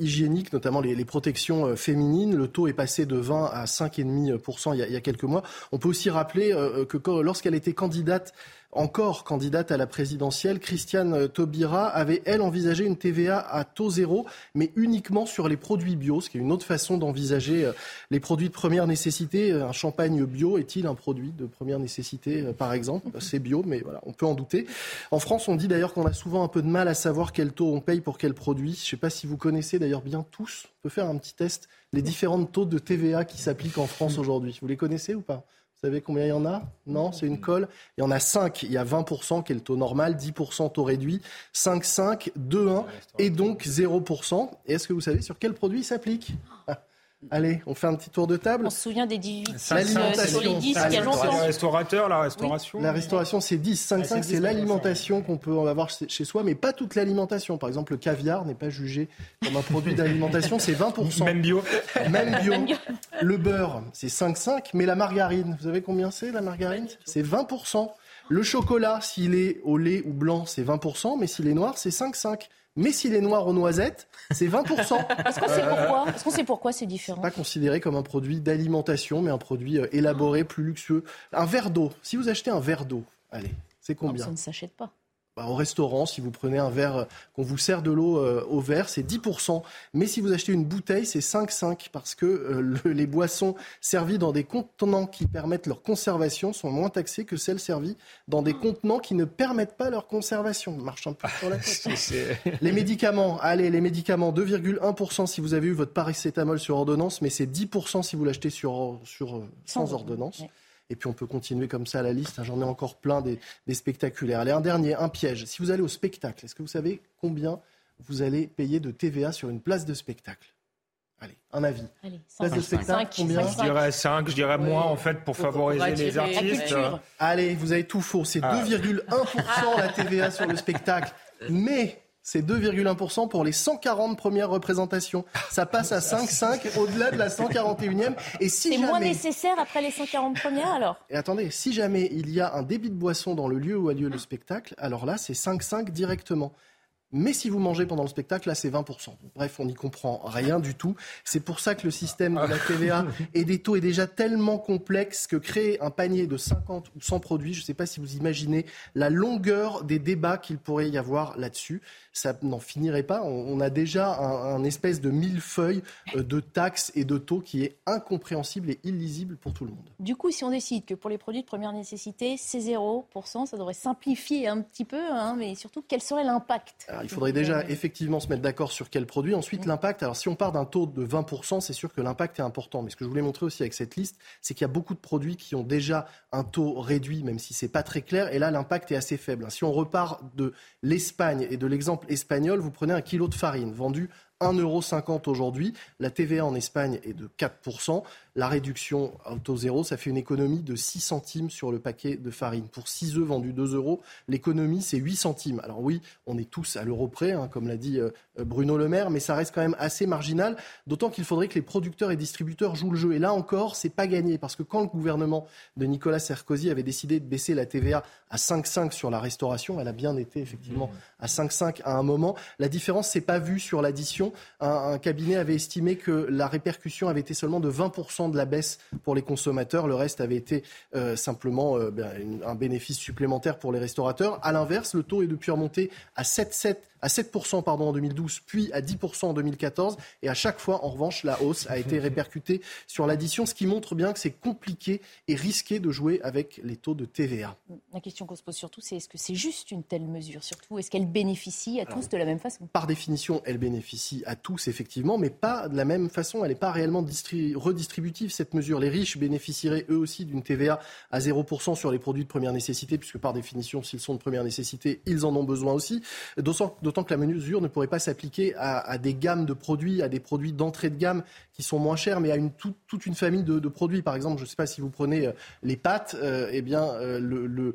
hygiéniques, 0.00 0.52
notamment 0.52 0.80
les, 0.80 1.04
protections 1.04 1.74
féminines. 1.76 2.36
Le 2.36 2.48
taux 2.48 2.68
est 2.68 2.72
passé 2.72 3.06
de 3.06 3.16
20 3.16 3.46
à 3.46 3.64
5,5% 3.64 4.74
il, 4.74 4.84
il 4.86 4.92
y 4.92 4.96
a 4.96 5.00
quelques 5.00 5.24
mois. 5.24 5.42
On 5.72 5.78
peut 5.78 5.88
aussi 5.88 6.10
rappeler 6.10 6.54
que 6.88 6.98
lorsqu'elle 7.20 7.54
était 7.54 7.72
candidate 7.72 8.32
encore 8.72 9.24
candidate 9.24 9.72
à 9.72 9.76
la 9.76 9.86
présidentielle, 9.86 10.58
Christiane 10.60 11.28
Taubira 11.28 11.86
avait, 11.86 12.22
elle, 12.26 12.42
envisagé 12.42 12.84
une 12.84 12.96
TVA 12.96 13.38
à 13.38 13.64
taux 13.64 13.90
zéro, 13.90 14.26
mais 14.54 14.72
uniquement 14.76 15.24
sur 15.24 15.48
les 15.48 15.56
produits 15.56 15.96
bio, 15.96 16.20
ce 16.20 16.28
qui 16.28 16.36
est 16.36 16.40
une 16.40 16.52
autre 16.52 16.66
façon 16.66 16.98
d'envisager 16.98 17.64
euh, 17.64 17.72
les 18.10 18.20
produits 18.20 18.48
de 18.48 18.52
première 18.52 18.86
nécessité. 18.86 19.52
Un 19.52 19.72
champagne 19.72 20.24
bio 20.24 20.58
est-il 20.58 20.86
un 20.86 20.94
produit 20.94 21.32
de 21.32 21.46
première 21.46 21.78
nécessité, 21.78 22.42
euh, 22.42 22.52
par 22.52 22.74
exemple? 22.74 23.08
C'est 23.20 23.38
bio, 23.38 23.62
mais 23.66 23.80
voilà, 23.80 24.00
on 24.04 24.12
peut 24.12 24.26
en 24.26 24.34
douter. 24.34 24.66
En 25.10 25.18
France, 25.18 25.48
on 25.48 25.56
dit 25.56 25.68
d'ailleurs 25.68 25.94
qu'on 25.94 26.06
a 26.06 26.12
souvent 26.12 26.44
un 26.44 26.48
peu 26.48 26.60
de 26.60 26.68
mal 26.68 26.88
à 26.88 26.94
savoir 26.94 27.32
quel 27.32 27.52
taux 27.52 27.72
on 27.72 27.80
paye 27.80 28.02
pour 28.02 28.18
quel 28.18 28.34
produit. 28.34 28.74
Je 28.74 28.84
ne 28.84 28.90
sais 28.90 28.96
pas 28.96 29.10
si 29.10 29.26
vous 29.26 29.38
connaissez 29.38 29.78
d'ailleurs 29.78 30.02
bien 30.02 30.26
tous, 30.30 30.66
on 30.66 30.82
peut 30.82 30.88
faire 30.90 31.06
un 31.06 31.16
petit 31.16 31.34
test, 31.34 31.68
les 31.94 32.02
différents 32.02 32.44
taux 32.44 32.66
de 32.66 32.78
TVA 32.78 33.24
qui 33.24 33.38
s'appliquent 33.38 33.78
en 33.78 33.86
France 33.86 34.18
aujourd'hui. 34.18 34.58
Vous 34.60 34.68
les 34.68 34.76
connaissez 34.76 35.14
ou 35.14 35.22
pas? 35.22 35.46
Vous 35.80 35.86
savez 35.86 36.00
combien 36.00 36.24
il 36.24 36.30
y 36.30 36.32
en 36.32 36.44
a? 36.44 36.62
Non, 36.86 37.12
c'est 37.12 37.26
une 37.26 37.40
colle. 37.40 37.68
Il 37.96 38.00
y 38.00 38.04
en 38.04 38.10
a 38.10 38.18
5. 38.18 38.64
Il 38.64 38.72
y 38.72 38.76
a 38.76 38.84
20% 38.84 39.44
qui 39.44 39.52
est 39.52 39.54
le 39.54 39.60
taux 39.60 39.76
normal, 39.76 40.16
10% 40.16 40.72
taux 40.72 40.82
réduit, 40.82 41.22
5, 41.52 41.84
5, 41.84 42.32
2, 42.34 42.68
1 42.68 42.86
et 43.20 43.30
donc 43.30 43.64
0%. 43.64 44.50
Et 44.66 44.72
est-ce 44.72 44.88
que 44.88 44.92
vous 44.92 45.00
savez 45.00 45.22
sur 45.22 45.38
quel 45.38 45.54
produit 45.54 45.80
il 45.80 45.84
s'applique? 45.84 46.32
Allez, 47.32 47.60
on 47.66 47.74
fait 47.74 47.88
un 47.88 47.96
petit 47.96 48.10
tour 48.10 48.28
de 48.28 48.36
table. 48.36 48.64
On 48.66 48.70
se 48.70 48.80
souvient 48.80 49.06
des 49.06 49.18
18 49.18 49.58
sur 49.58 49.74
les 49.74 50.54
10 50.54 50.78
il 50.88 50.92
y 50.92 50.96
a 50.96 51.02
longtemps. 51.02 51.24
Le 51.24 51.46
restaurateur, 51.46 52.08
la 52.08 52.20
restauration. 52.20 52.80
La 52.80 52.92
restauration, 52.92 53.40
c'est 53.40 53.56
10. 53.56 53.76
5, 53.76 54.06
5, 54.06 54.24
c'est 54.24 54.40
l'alimentation 54.40 55.20
qu'on 55.22 55.36
peut 55.36 55.58
avoir 55.68 55.90
chez 55.90 56.24
soi, 56.24 56.44
mais 56.44 56.54
pas 56.54 56.72
toute 56.72 56.94
l'alimentation. 56.94 57.58
Par 57.58 57.68
exemple, 57.68 57.92
le 57.92 57.98
caviar 57.98 58.44
n'est 58.44 58.54
pas 58.54 58.70
jugé 58.70 59.08
comme 59.44 59.56
un 59.56 59.62
produit 59.62 59.94
d'alimentation, 59.94 60.60
c'est 60.60 60.72
20%. 60.72 61.24
Même 61.24 61.40
bio. 61.40 61.62
Même 62.10 62.38
bio. 62.40 62.54
Le 63.20 63.36
beurre, 63.36 63.82
c'est 63.92 64.08
5, 64.08 64.36
5, 64.36 64.70
mais 64.74 64.86
la 64.86 64.94
margarine, 64.94 65.56
vous 65.58 65.64
savez 65.64 65.82
combien 65.82 66.12
c'est 66.12 66.30
la 66.30 66.40
margarine? 66.40 66.86
C'est 67.04 67.26
20%. 67.26 67.88
Le 68.28 68.42
chocolat, 68.42 69.00
s'il 69.02 69.34
est 69.34 69.60
au 69.64 69.76
lait 69.76 70.02
ou 70.06 70.12
blanc, 70.12 70.44
c'est 70.46 70.62
20%, 70.62 71.18
mais 71.18 71.26
s'il 71.26 71.48
est 71.48 71.54
noir, 71.54 71.78
c'est 71.78 71.90
5, 71.90 72.14
5. 72.14 72.48
Mais 72.78 72.92
s'il 72.92 73.12
est 73.14 73.20
noir 73.20 73.46
aux 73.46 73.52
noisettes, 73.52 74.06
c'est 74.30 74.46
20%. 74.46 74.68
Est-ce 75.26 75.40
qu'on 75.40 75.48
sait 75.48 75.62
pourquoi? 75.68 76.06
Est-ce 76.14 76.24
qu'on 76.24 76.30
sait 76.30 76.44
pourquoi 76.44 76.72
c'est 76.72 76.86
différent? 76.86 77.20
Pas 77.20 77.32
considéré 77.32 77.80
comme 77.80 77.96
un 77.96 78.02
produit 78.02 78.40
d'alimentation, 78.40 79.20
mais 79.20 79.32
un 79.32 79.38
produit 79.38 79.78
euh, 79.78 79.88
élaboré, 79.90 80.44
plus 80.44 80.62
luxueux. 80.62 81.02
Un 81.32 81.44
verre 81.44 81.70
d'eau. 81.70 81.90
Si 82.02 82.16
vous 82.16 82.28
achetez 82.28 82.50
un 82.50 82.60
verre 82.60 82.84
d'eau, 82.84 83.02
allez, 83.32 83.50
c'est 83.80 83.96
combien? 83.96 84.24
Ça 84.24 84.30
ne 84.30 84.36
s'achète 84.36 84.76
pas. 84.76 84.92
Bah, 85.38 85.46
au 85.46 85.54
restaurant, 85.54 86.04
si 86.04 86.20
vous 86.20 86.32
prenez 86.32 86.58
un 86.58 86.68
verre, 86.68 87.06
qu'on 87.36 87.44
vous 87.44 87.58
sert 87.58 87.80
de 87.80 87.92
l'eau 87.92 88.18
euh, 88.18 88.44
au 88.50 88.58
verre, 88.58 88.88
c'est 88.88 89.08
10%. 89.08 89.62
Mais 89.94 90.08
si 90.08 90.20
vous 90.20 90.32
achetez 90.32 90.52
une 90.52 90.64
bouteille, 90.64 91.06
c'est 91.06 91.20
5,5 91.20 91.90
parce 91.92 92.16
que 92.16 92.26
euh, 92.26 92.76
les 92.84 93.06
boissons 93.06 93.54
servies 93.80 94.18
dans 94.18 94.32
des 94.32 94.42
contenants 94.42 95.06
qui 95.06 95.28
permettent 95.28 95.68
leur 95.68 95.82
conservation 95.82 96.52
sont 96.52 96.72
moins 96.72 96.88
taxées 96.88 97.24
que 97.24 97.36
celles 97.36 97.60
servies 97.60 97.96
dans 98.26 98.42
des 98.42 98.52
contenants 98.52 98.98
qui 98.98 99.14
ne 99.14 99.24
permettent 99.24 99.76
pas 99.76 99.90
leur 99.90 100.08
conservation. 100.08 100.76
marche 100.76 101.06
un 101.06 101.12
peu 101.12 101.28
sur 101.38 101.50
la 101.50 101.56
tête. 101.58 102.60
les 102.60 102.72
médicaments, 102.72 103.38
allez, 103.40 103.70
les 103.70 103.80
médicaments, 103.80 104.32
2,1% 104.32 105.28
si 105.28 105.40
vous 105.40 105.54
avez 105.54 105.68
eu 105.68 105.72
votre 105.72 105.92
paracétamol 105.92 106.58
sur 106.58 106.78
ordonnance, 106.78 107.22
mais 107.22 107.30
c'est 107.30 107.46
10% 107.46 108.02
si 108.02 108.16
vous 108.16 108.24
l'achetez 108.24 108.50
sur, 108.50 108.98
sur, 109.04 109.40
sans, 109.66 109.94
ordonnance. 109.94 110.42
Et 110.90 110.96
puis 110.96 111.08
on 111.08 111.12
peut 111.12 111.26
continuer 111.26 111.68
comme 111.68 111.86
ça 111.86 112.02
la 112.02 112.12
liste. 112.12 112.38
Hein. 112.38 112.44
J'en 112.44 112.60
ai 112.60 112.64
encore 112.64 112.96
plein 112.96 113.20
des, 113.20 113.38
spectaculaires. 113.74 114.40
Allez, 114.40 114.52
un 114.52 114.60
dernier, 114.60 114.94
un 114.94 115.08
piège. 115.08 115.44
Si 115.44 115.60
vous 115.60 115.70
allez 115.70 115.82
au 115.82 115.88
spectacle, 115.88 116.44
est-ce 116.44 116.54
que 116.54 116.62
vous 116.62 116.68
savez 116.68 117.02
combien 117.20 117.60
vous 118.00 118.22
allez 118.22 118.46
payer 118.46 118.80
de 118.80 118.90
TVA 118.90 119.32
sur 119.32 119.50
une 119.50 119.60
place 119.60 119.84
de 119.84 119.94
spectacle? 119.94 120.54
Allez, 121.20 121.36
un 121.52 121.64
avis. 121.64 121.82
Allez, 122.04 122.20
place 122.38 122.52
de 122.52 122.60
spectacle, 122.60 123.12
combien? 123.16 123.46
Je 123.46 123.62
dirais 123.62 123.90
5, 123.90 124.28
je 124.28 124.34
dirais 124.34 124.56
moins 124.56 124.84
en 124.84 124.96
fait 124.96 125.24
pour 125.24 125.36
favoriser 125.36 125.94
les 125.96 126.16
artistes. 126.16 126.74
Allez, 127.18 127.54
vous 127.54 127.72
avez 127.72 127.84
tout 127.84 128.00
faux. 128.00 128.24
C'est 128.24 128.40
2,1% 128.40 129.02
ah. 129.08 129.74
la 129.76 129.88
TVA 129.88 130.30
sur 130.30 130.46
le 130.46 130.56
spectacle. 130.56 131.12
Mais 131.50 132.00
c'est 132.30 132.42
2,1% 132.42 133.26
pour 133.30 133.42
les 133.42 133.52
140 133.52 134.18
premières 134.18 134.50
représentations. 134.50 135.24
Ça 135.50 135.64
passe 135.64 135.92
à 135.92 136.00
5,5 136.00 136.78
au-delà 136.78 137.10
de 137.10 137.16
la 137.16 137.28
141e. 137.28 138.16
Et 138.40 138.50
si 138.50 138.68
c'est 138.68 138.76
moins 138.76 139.00
nécessaire 139.00 139.58
après 139.58 139.80
les 139.80 139.90
140 139.90 140.38
premières 140.38 140.72
alors? 140.72 140.96
Et 141.08 141.16
attendez, 141.16 141.50
si 141.50 141.72
jamais 141.72 142.06
il 142.12 142.28
y 142.28 142.42
a 142.42 142.52
un 142.52 142.62
débit 142.62 142.90
de 142.90 142.94
boisson 142.94 143.34
dans 143.34 143.48
le 143.48 143.58
lieu 143.58 143.78
où 143.78 143.88
a 143.88 143.94
lieu 143.94 144.10
le 144.10 144.18
spectacle, 144.18 144.74
alors 144.76 145.06
là 145.06 145.16
c'est 145.16 145.32
5,5 145.32 145.88
directement. 145.88 146.52
Mais 147.10 147.32
si 147.32 147.48
vous 147.48 147.58
mangez 147.58 147.86
pendant 147.86 148.02
le 148.02 148.08
spectacle, 148.08 148.48
là, 148.48 148.54
c'est 148.54 148.70
20%. 148.70 149.10
Bref, 149.34 149.60
on 149.60 149.64
n'y 149.64 149.74
comprend 149.74 150.20
rien 150.24 150.60
du 150.60 150.74
tout. 150.74 150.94
C'est 151.24 151.40
pour 151.40 151.58
ça 151.58 151.74
que 151.74 151.84
le 151.86 151.90
système 151.90 152.34
de 152.34 152.46
la 152.46 152.58
TVA 152.58 153.06
et 153.34 153.44
des 153.44 153.60
taux 153.60 153.76
est 153.76 153.80
déjà 153.80 154.06
tellement 154.06 154.58
complexe 154.58 155.26
que 155.26 155.36
créer 155.36 155.80
un 155.80 155.90
panier 155.90 156.26
de 156.26 156.36
50 156.36 156.88
ou 156.94 157.00
100 157.00 157.20
produits, 157.20 157.54
je 157.54 157.60
ne 157.60 157.64
sais 157.64 157.74
pas 157.74 157.86
si 157.86 158.00
vous 158.00 158.16
imaginez 158.16 158.66
la 158.94 159.08
longueur 159.08 159.84
des 159.84 159.98
débats 159.98 160.36
qu'il 160.36 160.58
pourrait 160.58 160.90
y 160.90 160.98
avoir 160.98 161.38
là-dessus. 161.38 161.80
Ça 162.12 162.36
n'en 162.42 162.58
finirait 162.58 163.02
pas. 163.02 163.22
On 163.22 163.60
a 163.60 163.70
déjà 163.70 164.18
un, 164.18 164.62
espèce 164.64 165.00
de 165.00 165.10
millefeuille 165.10 165.82
euh, 166.16 166.22
de 166.22 166.40
taxes 166.40 166.92
et 166.94 167.04
de 167.04 167.16
taux 167.16 167.40
qui 167.40 167.62
est 167.62 167.78
incompréhensible 167.86 168.70
et 168.70 168.80
illisible 168.84 169.36
pour 169.36 169.54
tout 169.54 169.64
le 169.64 169.70
monde. 169.70 169.88
Du 170.00 170.16
coup, 170.16 170.30
si 170.30 170.44
on 170.44 170.50
décide 170.50 170.84
que 170.84 170.94
pour 170.94 171.08
les 171.08 171.18
produits 171.18 171.42
de 171.42 171.46
première 171.46 171.72
nécessité, 171.72 172.36
c'est 172.36 172.58
0%, 172.58 173.46
ça 173.46 173.56
devrait 173.56 173.72
simplifier 173.72 174.48
un 174.48 174.60
petit 174.60 174.84
peu, 174.84 175.00
hein, 175.10 175.36
mais 175.38 175.54
surtout, 175.54 175.82
quel 175.86 176.02
serait 176.02 176.24
l'impact? 176.24 176.86
Il 177.02 177.08
faudrait 177.08 177.32
déjà 177.32 177.64
effectivement 177.68 178.20
se 178.20 178.28
mettre 178.28 178.42
d'accord 178.42 178.72
sur 178.72 178.90
quel 178.90 179.06
produit. 179.06 179.34
Ensuite, 179.34 179.66
l'impact. 179.66 180.02
Alors, 180.02 180.16
si 180.16 180.28
on 180.28 180.34
part 180.34 180.52
d'un 180.52 180.64
taux 180.64 180.86
de 180.86 181.06
20%, 181.06 181.60
c'est 181.60 181.72
sûr 181.72 181.92
que 181.92 182.00
l'impact 182.00 182.38
est 182.38 182.42
important. 182.42 182.82
Mais 182.82 182.90
ce 182.90 182.96
que 182.96 183.04
je 183.04 183.08
voulais 183.08 183.22
montrer 183.22 183.46
aussi 183.46 183.62
avec 183.62 183.74
cette 183.74 183.96
liste, 183.96 184.16
c'est 184.40 184.54
qu'il 184.54 184.62
y 184.62 184.70
a 184.70 184.72
beaucoup 184.72 184.94
de 184.94 184.98
produits 184.98 185.36
qui 185.36 185.54
ont 185.54 185.62
déjà 185.62 186.06
un 186.32 186.44
taux 186.44 186.80
réduit, 186.80 187.24
même 187.24 187.38
si 187.38 187.54
c'est 187.54 187.68
pas 187.68 187.82
très 187.82 188.02
clair. 188.02 188.32
Et 188.32 188.38
là, 188.38 188.50
l'impact 188.50 188.92
est 188.92 188.96
assez 188.96 189.16
faible. 189.16 189.50
Si 189.50 189.64
on 189.64 189.72
repart 189.72 190.22
de 190.36 190.52
l'Espagne 190.82 191.46
et 191.50 191.56
de 191.56 191.66
l'exemple 191.66 192.10
espagnol, 192.10 192.60
vous 192.60 192.70
prenez 192.70 192.92
un 192.92 193.02
kilo 193.02 193.28
de 193.28 193.34
farine 193.34 193.72
vendu 193.72 194.10
1,50€ 194.40 195.28
aujourd'hui. 195.28 195.74
La 195.98 196.10
TVA 196.10 196.44
en 196.44 196.54
Espagne 196.54 197.00
est 197.02 197.12
de 197.12 197.28
4%. 197.38 198.02
La 198.38 198.46
réduction 198.46 199.10
au 199.28 199.34
taux 199.38 199.56
zéro, 199.56 199.82
ça 199.82 199.96
fait 199.96 200.10
une 200.10 200.16
économie 200.16 200.60
de 200.60 200.76
6 200.76 201.00
centimes 201.00 201.50
sur 201.50 201.72
le 201.72 201.80
paquet 201.80 202.16
de 202.16 202.30
farine. 202.30 202.68
Pour 202.68 202.86
6 202.86 203.16
œufs 203.18 203.24
vendus 203.24 203.52
2 203.52 203.74
euros, 203.74 204.00
l'économie, 204.28 204.80
c'est 204.80 204.96
8 204.96 205.16
centimes. 205.16 205.60
Alors 205.64 205.80
oui, 205.80 206.00
on 206.24 206.38
est 206.38 206.48
tous 206.48 206.76
à 206.76 206.84
l'euro 206.84 207.08
près, 207.08 207.32
hein, 207.32 207.48
comme 207.48 207.66
l'a 207.66 207.76
dit 207.76 207.98
euh, 207.98 208.10
Bruno 208.38 208.78
Le 208.78 208.88
Maire, 208.88 209.10
mais 209.10 209.18
ça 209.18 209.34
reste 209.34 209.52
quand 209.52 209.60
même 209.60 209.74
assez 209.80 210.06
marginal, 210.06 210.56
d'autant 210.86 211.10
qu'il 211.10 211.24
faudrait 211.24 211.48
que 211.48 211.56
les 211.56 211.62
producteurs 211.62 212.12
et 212.12 212.16
distributeurs 212.16 212.76
jouent 212.76 212.92
le 212.92 212.96
jeu. 212.96 213.12
Et 213.12 213.18
là 213.18 213.32
encore, 213.32 213.74
c'est 213.74 213.88
pas 213.88 214.06
gagné, 214.06 214.38
parce 214.38 214.54
que 214.54 214.62
quand 214.62 214.82
le 214.82 214.86
gouvernement 214.86 215.48
de 215.76 215.86
Nicolas 215.86 216.20
Sarkozy 216.20 216.70
avait 216.70 216.84
décidé 216.84 217.18
de 217.18 217.26
baisser 217.26 217.54
la 217.54 217.66
TVA 217.66 218.04
à 218.30 218.36
5,5 218.36 218.92
sur 218.92 219.10
la 219.10 219.18
restauration, 219.18 219.80
elle 219.80 219.88
a 219.88 219.92
bien 219.92 220.16
été 220.16 220.38
effectivement 220.40 220.92
à 221.18 221.26
5,5 221.26 221.82
à 221.82 221.96
un 221.96 222.04
moment, 222.04 222.36
la 222.60 222.68
différence 222.68 223.08
s'est 223.08 223.20
pas 223.20 223.40
vue 223.40 223.58
sur 223.58 223.82
l'addition. 223.82 224.32
Un, 224.60 224.92
un 224.92 224.98
cabinet 224.98 225.34
avait 225.34 225.56
estimé 225.56 225.96
que 225.96 226.28
la 226.30 226.46
répercussion 226.46 227.08
avait 227.08 227.18
été 227.18 227.34
seulement 227.34 227.58
de 227.58 227.68
20% 227.68 228.27
de 228.28 228.36
la 228.36 228.44
baisse 228.44 228.78
pour 229.04 229.14
les 229.14 229.22
consommateurs. 229.22 229.86
Le 229.86 229.94
reste 229.94 230.20
avait 230.20 230.36
été 230.36 230.62
euh, 230.94 231.16
simplement 231.16 231.76
euh, 231.76 231.90
ben, 231.90 232.40
un 232.44 232.54
bénéfice 232.54 232.98
supplémentaire 232.98 233.58
pour 233.58 233.72
les 233.72 233.78
restaurateurs. 233.78 234.38
À 234.42 234.52
l'inverse, 234.52 234.94
le 234.94 235.02
taux 235.02 235.22
est 235.22 235.26
depuis 235.26 235.50
remonté 235.50 235.90
à 236.16 236.22
7,7 236.22 236.76
à 237.02 237.08
7% 237.08 237.62
pardon, 237.62 237.88
en 237.88 237.92
2012, 237.92 238.40
puis 238.46 238.72
à 238.72 238.80
10% 238.80 239.26
en 239.26 239.32
2014. 239.32 239.96
Et 240.22 240.28
à 240.28 240.34
chaque 240.34 240.58
fois, 240.58 240.84
en 240.84 240.90
revanche, 240.90 241.24
la 241.24 241.42
hausse 241.42 241.66
a 241.68 241.78
été 241.78 241.98
répercutée 241.98 242.60
sur 242.86 243.06
l'addition, 243.06 243.46
ce 243.46 243.54
qui 243.54 243.66
montre 243.66 243.94
bien 243.94 244.12
que 244.12 244.18
c'est 244.18 244.30
compliqué 244.30 245.00
et 245.28 245.34
risqué 245.34 245.80
de 245.80 245.90
jouer 245.90 246.20
avec 246.22 246.60
les 246.62 246.76
taux 246.76 246.94
de 246.94 247.04
TVA. 247.04 247.56
La 247.92 248.00
question 248.00 248.26
qu'on 248.26 248.36
se 248.36 248.42
pose 248.42 248.56
surtout, 248.56 248.80
c'est 248.80 248.96
est-ce 248.96 249.08
que 249.08 249.18
c'est 249.18 249.34
juste 249.34 249.70
une 249.70 249.82
telle 249.82 250.06
mesure? 250.06 250.42
Surtout, 250.42 250.78
est-ce 250.78 250.90
qu'elle 250.90 251.06
bénéficie 251.06 251.80
à 251.80 251.86
tous 251.86 252.08
de 252.08 252.16
la 252.16 252.24
même 252.24 252.38
façon? 252.38 252.66
Par 252.72 252.86
définition, 252.86 253.42
elle 253.44 253.58
bénéficie 253.58 254.22
à 254.26 254.36
tous, 254.36 254.68
effectivement, 254.68 255.18
mais 255.18 255.30
pas 255.30 255.68
de 255.68 255.76
la 255.76 255.84
même 255.84 256.08
façon. 256.08 256.44
Elle 256.44 256.50
n'est 256.50 256.56
pas 256.56 256.72
réellement 256.72 257.04
redistributive, 257.54 258.30
cette 258.30 258.54
mesure. 258.54 258.80
Les 258.80 258.88
riches 258.88 259.18
bénéficieraient 259.18 259.86
eux 259.90 259.96
aussi 259.96 260.24
d'une 260.24 260.42
TVA 260.42 260.80
à 261.10 261.18
0% 261.18 261.74
sur 261.74 261.90
les 261.90 261.98
produits 261.98 262.24
de 262.24 262.28
première 262.28 262.52
nécessité, 262.52 262.98
puisque 262.98 263.18
par 263.18 263.32
définition, 263.32 263.82
s'ils 263.82 264.00
sont 264.00 264.14
de 264.14 264.18
première 264.18 264.44
nécessité, 264.44 265.00
ils 265.06 265.24
en 265.24 265.34
ont 265.36 265.44
besoin 265.44 265.72
aussi 265.72 266.02
d'autant 266.36 266.76
que 266.92 267.14
la 267.14 267.16
mesure 267.16 267.60
ne 267.60 267.68
pourrait 267.68 267.86
pas 267.86 267.98
s'appliquer 267.98 268.54
à, 268.56 268.98
des 268.98 269.14
gammes 269.14 269.46
de 269.46 269.52
produits, 269.52 270.02
à 270.02 270.08
des 270.08 270.20
produits 270.20 270.52
d'entrée 270.52 270.90
de 270.90 270.96
gamme 270.96 271.22
qui 271.52 271.62
sont 271.62 271.78
moins 271.78 271.96
chers, 271.96 272.20
mais 272.20 272.30
à 272.30 272.36
toute 272.86 273.06
une 273.06 273.14
famille 273.14 273.42
de, 273.42 273.68
produits. 273.68 274.02
Par 274.02 274.14
exemple, 274.14 274.38
je 274.38 274.44
ne 274.44 274.48
sais 274.48 274.56
pas 274.56 274.66
si 274.66 274.80
vous 274.80 274.90
prenez 274.90 275.26
euh, 275.26 275.32
les 275.62 275.76
pâtes, 275.76 276.16
euh, 276.22 276.48
eh 276.52 276.62
bien, 276.62 276.84
euh, 276.94 277.72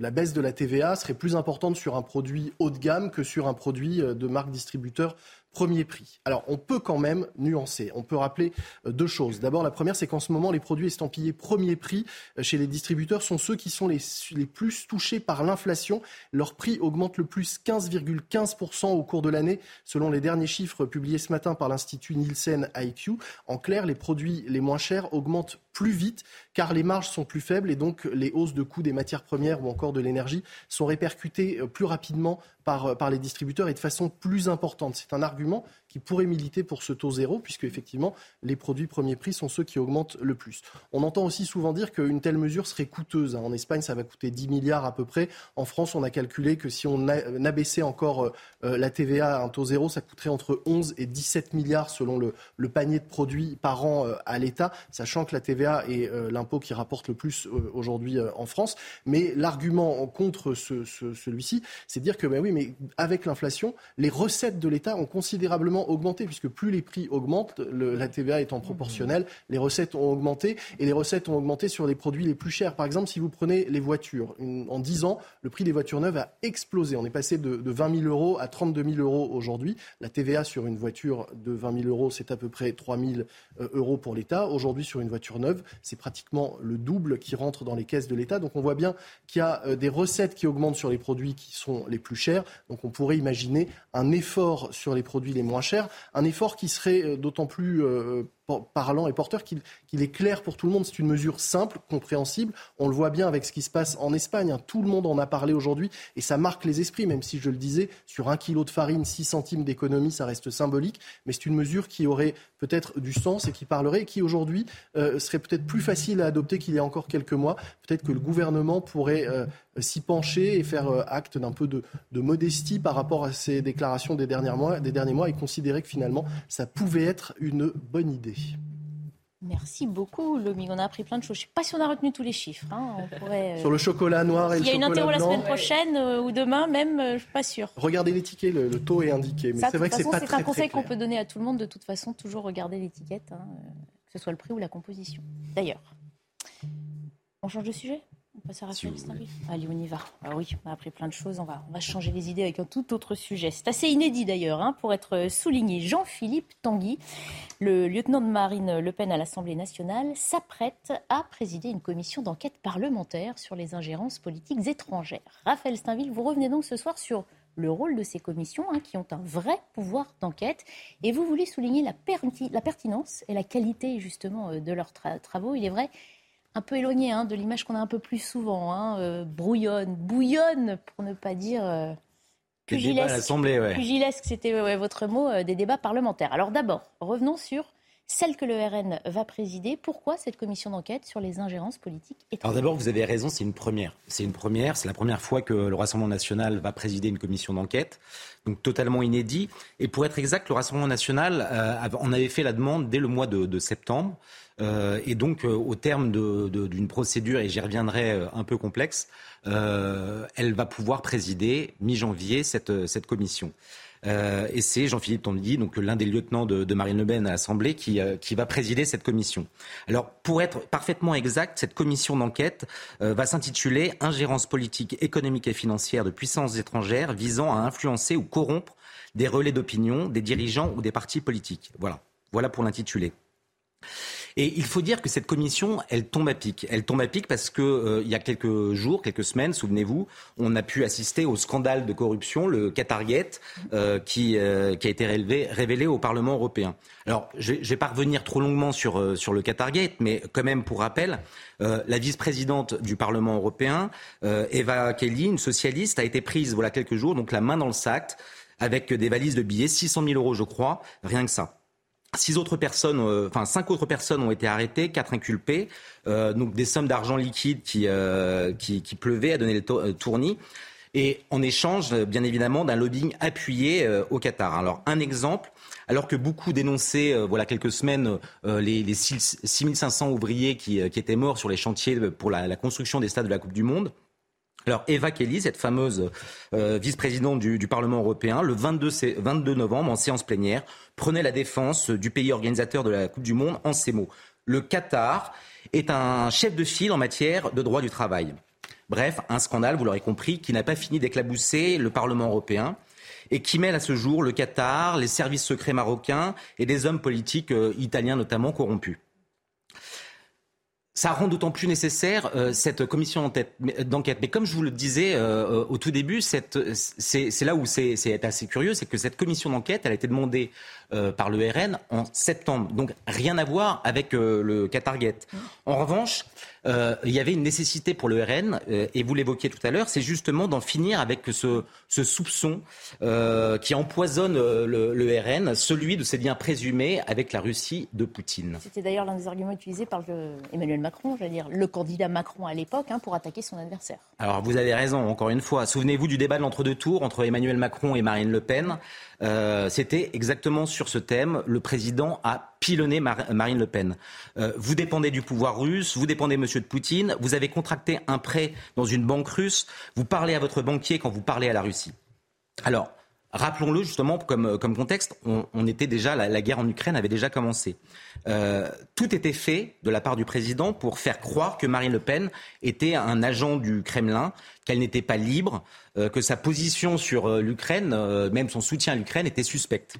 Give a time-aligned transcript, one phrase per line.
[0.00, 3.22] la baisse de la TVA serait plus importante sur un produit haut de gamme que
[3.22, 5.16] sur un produit de marque distributeur
[5.52, 6.20] premier prix.
[6.24, 7.90] Alors, on peut quand même nuancer.
[7.94, 8.52] On peut rappeler
[8.86, 9.40] euh, deux choses.
[9.40, 12.06] D'abord, la première, c'est qu'en ce moment, les produits estampillés premier prix
[12.38, 13.98] euh, chez les distributeurs sont ceux qui sont les,
[14.32, 16.02] les plus touchés par l'inflation.
[16.32, 21.18] Leur prix augmente le plus 15,15% au cours de l'année, selon les derniers chiffres publiés
[21.18, 23.12] ce matin par l'Institut Nielsen IQ.
[23.46, 27.40] En clair, les produits les moins chers augmentent plus vite car les marges sont plus
[27.40, 30.86] faibles et donc les hausses de coûts des matières premières ou encore de l'énergie sont
[30.86, 34.96] répercutées euh, plus rapidement par, par les distributeurs et de façon plus importante.
[34.96, 39.16] C'est un argument qui pourrait militer pour ce taux zéro, puisque effectivement, les produits premier
[39.16, 40.62] prix sont ceux qui augmentent le plus.
[40.92, 43.34] On entend aussi souvent dire qu'une telle mesure serait coûteuse.
[43.34, 45.28] En Espagne, ça va coûter 10 milliards à peu près.
[45.56, 48.32] En France, on a calculé que si on abaissait encore euh,
[48.64, 52.18] euh, la TVA à un taux zéro, ça coûterait entre 11 et 17 milliards selon
[52.18, 56.60] le, panier de produits par an euh, à l'État, sachant que la TVA est l'impôt
[56.60, 58.76] qui rapporte le plus aujourd'hui en France.
[59.06, 64.08] Mais l'argument contre ce, celui-ci, c'est de dire que, ben oui, mais avec l'inflation, les
[64.08, 69.26] recettes de l'État ont considérablement augmenté, puisque plus les prix augmentent, la TVA étant proportionnelle,
[69.48, 72.74] les recettes ont augmenté, et les recettes ont augmenté sur les produits les plus chers.
[72.74, 76.16] Par exemple, si vous prenez les voitures, en 10 ans, le prix des voitures neuves
[76.16, 76.96] a explosé.
[76.96, 79.76] On est passé de, de 20 000 euros à 32 000 euros aujourd'hui.
[80.00, 83.10] La TVA sur une voiture de 20 000 euros, c'est à peu près 3 000
[83.60, 84.46] euh, euros pour l'État.
[84.48, 88.14] Aujourd'hui, sur une voiture neuve, c'est pratiquement le double qui rentre dans les caisses de
[88.14, 88.38] l'État.
[88.38, 88.94] Donc on voit bien
[89.26, 92.16] qu'il y a euh, des recettes qui augmentent sur les produits qui sont les plus
[92.16, 92.44] chers.
[92.68, 95.69] Donc on pourrait imaginer un effort sur les produits les moins chers
[96.14, 98.24] un effort qui serait euh, d'autant plus euh,
[98.58, 100.84] parlant et porteur qu'il est clair pour tout le monde.
[100.84, 102.52] C'est une mesure simple, compréhensible.
[102.78, 104.50] On le voit bien avec ce qui se passe en Espagne.
[104.50, 104.60] Hein.
[104.66, 107.50] Tout le monde en a parlé aujourd'hui et ça marque les esprits, même si je
[107.50, 111.00] le disais, sur un kilo de farine, 6 centimes d'économie, ça reste symbolique.
[111.26, 114.66] Mais c'est une mesure qui aurait peut-être du sens et qui parlerait et qui aujourd'hui
[114.96, 117.56] euh, serait peut-être plus facile à adopter qu'il y a encore quelques mois.
[117.86, 119.26] Peut-être que le gouvernement pourrait
[119.78, 124.14] s'y pencher et faire euh, acte d'un peu de, modestie par rapport à ces déclarations
[124.14, 124.26] des,
[124.56, 128.34] mois, des derniers mois et considérer que finalement ça pouvait être une bonne idée.
[129.42, 130.68] Merci beaucoup, Lomi.
[130.70, 131.38] On a appris plein de choses.
[131.38, 132.66] Je ne sais pas si on a retenu tous les chiffres.
[132.70, 132.96] Hein.
[133.30, 135.42] Euh, Sur le chocolat noir et le chocolat Il y a une interro la semaine
[135.42, 137.72] prochaine euh, ou demain même, je ne suis pas sûre.
[137.76, 139.54] Regardez l'étiquette, le, taux est indiqué.
[139.54, 141.44] Mais c'est vrai que c'est pas C'est un conseil qu'on peut donner à tout le
[141.46, 141.56] monde.
[141.56, 143.46] De toute façon, toujours regarder l'étiquette, hein,
[144.04, 145.22] que ce soit le prix ou la composition.
[145.54, 145.94] D'ailleurs,
[147.42, 148.02] on change de sujet?
[148.42, 148.94] On passe à Raphaël
[149.50, 149.98] Allez, on y va.
[150.22, 151.40] Ah oui, on a appris plein de choses.
[151.40, 153.50] On va, on va changer les idées avec un tout autre sujet.
[153.50, 155.80] C'est assez inédit d'ailleurs, hein, pour être souligné.
[155.80, 156.98] Jean-Philippe Tanguy,
[157.60, 162.58] le lieutenant de marine Le Pen à l'Assemblée nationale, s'apprête à présider une commission d'enquête
[162.62, 165.20] parlementaire sur les ingérences politiques étrangères.
[165.44, 167.24] Raphaël Steinville, vous revenez donc ce soir sur
[167.56, 170.64] le rôle de ces commissions hein, qui ont un vrai pouvoir d'enquête.
[171.02, 171.92] Et vous voulez souligner la,
[172.50, 175.54] la, pertinence et la qualité justement de leurs travaux.
[175.54, 175.90] Il est vrai
[176.54, 179.94] un peu éloigné hein, de l'image qu'on a un peu plus souvent, hein, euh, brouillonne,
[179.94, 181.92] bouillonne, pour ne pas dire euh,
[182.66, 183.30] pugilesque.
[183.30, 183.74] Ouais.
[183.74, 186.32] Pugilesque, c'était votre mot, euh, des débats parlementaires.
[186.32, 187.72] Alors d'abord, revenons sur
[188.10, 189.78] celle que le RN va présider.
[189.80, 193.52] Pourquoi cette commission d'enquête sur les ingérences politiques Alors d'abord, vous avez raison, c'est une
[193.52, 193.94] première.
[194.08, 197.54] C'est une première, c'est la première fois que le Rassemblement national va présider une commission
[197.54, 198.00] d'enquête,
[198.46, 199.48] donc totalement inédit.
[199.78, 201.46] Et pour être exact, le Rassemblement national,
[202.00, 204.16] on avait fait la demande dès le mois de septembre.
[204.60, 209.08] Euh, et donc, euh, au terme d'une procédure, et j'y reviendrai euh, un peu complexe,
[209.44, 213.52] elle va pouvoir présider mi-janvier cette, cette commission.
[214.04, 218.00] Et c'est Jean-Philippe Tondy, donc l'un des lieutenants de, Marine Le Pen à l'Assemblée, qui,
[218.20, 219.46] qui, va présider cette commission.
[219.88, 222.66] Alors, pour être parfaitement exact, cette commission d'enquête
[223.00, 228.74] va s'intituler Ingérence politique, économique et financière de puissances étrangères visant à influencer ou corrompre
[229.14, 231.70] des relais d'opinion, des dirigeants ou des partis politiques.
[231.78, 232.00] Voilà.
[232.32, 233.12] Voilà pour l'intitulé.
[234.36, 236.66] Et il faut dire que cette commission, elle tombe à pic.
[236.70, 240.06] Elle tombe à pic parce que euh, il y a quelques jours, quelques semaines, souvenez-vous,
[240.38, 243.40] on a pu assister au scandale de corruption, le Qatargate,
[243.72, 246.74] euh, qui, euh, qui a été révélé, au Parlement européen.
[247.06, 250.80] Alors, je ne vais pas revenir trop longuement sur, le Qatargate, mais quand même, pour
[250.80, 251.20] rappel,
[251.58, 253.90] la vice-présidente du Parlement européen,
[254.22, 257.72] Eva Kelly, une socialiste, a été prise, voilà quelques jours, donc la main dans le
[257.72, 258.16] sac,
[258.58, 261.59] avec des valises de billets, 600 000 euros, je crois, rien que ça.
[262.16, 265.68] Six autres personnes, euh, enfin cinq autres personnes ont été arrêtées, quatre inculpées,
[266.08, 270.36] euh, donc des sommes d'argent liquide qui, euh, qui, qui, pleuvaient à donner le tournis.
[270.92, 274.56] Et en échange, bien évidemment, d'un lobbying appuyé au Qatar.
[274.56, 275.52] Alors, un exemple,
[275.86, 281.38] alors que beaucoup dénonçaient, voilà quelques semaines, les, les 6500 ouvriers qui, qui, étaient morts
[281.38, 283.92] sur les chantiers pour la, la construction des stades de la Coupe du Monde,
[284.66, 286.10] alors Eva Kelly, cette fameuse
[286.54, 290.62] euh, vice-présidente du, Parlement européen, le 22, 22, novembre, en séance plénière,
[290.96, 294.08] prenait la défense du pays organisateur de la Coupe du Monde en ces mots.
[294.44, 295.32] Le Qatar
[295.72, 298.34] est un chef de file en matière de droit du travail.
[298.90, 302.76] Bref, un scandale, vous l'aurez compris, qui n'a pas fini d'éclabousser le Parlement européen
[303.30, 307.00] et qui mêle à ce jour le Qatar, les services secrets marocains et des hommes
[307.00, 308.98] politiques euh, italiens notamment corrompus
[310.94, 313.32] ça rend d'autant plus nécessaire euh, cette commission
[313.84, 314.18] d'enquête.
[314.20, 316.56] Mais comme je vous le disais euh, au tout début, c'est
[317.42, 320.50] là où c'est assez curieux, c'est que cette commission d'enquête, elle a été demandée
[320.92, 322.70] euh, par le RN en septembre.
[322.72, 325.26] Donc rien à voir avec le Qatargate.
[325.66, 326.24] En revanche,
[326.66, 329.70] euh, il y avait une nécessité pour le RN, euh, et vous l'évoquiez tout à
[329.70, 332.60] l'heure, c'est justement d'en finir avec ce, ce soupçon
[333.02, 338.04] euh, qui empoisonne le, le, RN, celui de ses liens présumés avec la Russie de
[338.04, 338.58] Poutine.
[338.60, 340.02] C'était d'ailleurs l'un des arguments utilisés par
[340.52, 343.98] Emmanuel Macron, j'allais dire le candidat Macron à l'époque, hein, pour attaquer son adversaire.
[344.18, 345.66] Alors vous avez raison, encore une fois.
[345.66, 348.78] Souvenez-vous du débat de l'entre-deux tours entre Emmanuel Macron et Marine Le Pen.
[349.22, 351.42] Euh, c'était exactement sur ce thème.
[351.46, 353.96] Le président a pilonné Marine Le Pen.
[354.38, 358.18] Euh, vous dépendez du pouvoir russe, vous dépendez, monsieur de Poutine, vous avez contracté un
[358.18, 361.62] prêt dans une banque russe, vous parlez à votre banquier quand vous parlez à la
[361.62, 361.92] Russie.
[362.64, 362.92] Alors,
[363.32, 367.76] Rappelons-le justement comme, comme contexte, on, était déjà la, guerre en Ukraine avait déjà commencé.
[368.26, 372.00] Euh, tout était fait de la part du président pour faire croire que Marine Le
[372.00, 372.30] Pen
[372.62, 374.32] était un agent du Kremlin,
[374.64, 375.62] qu'elle n'était pas libre,
[375.96, 377.94] euh, que sa position sur euh, l'Ukraine,
[378.30, 379.96] même son soutien à l'Ukraine, était suspecte.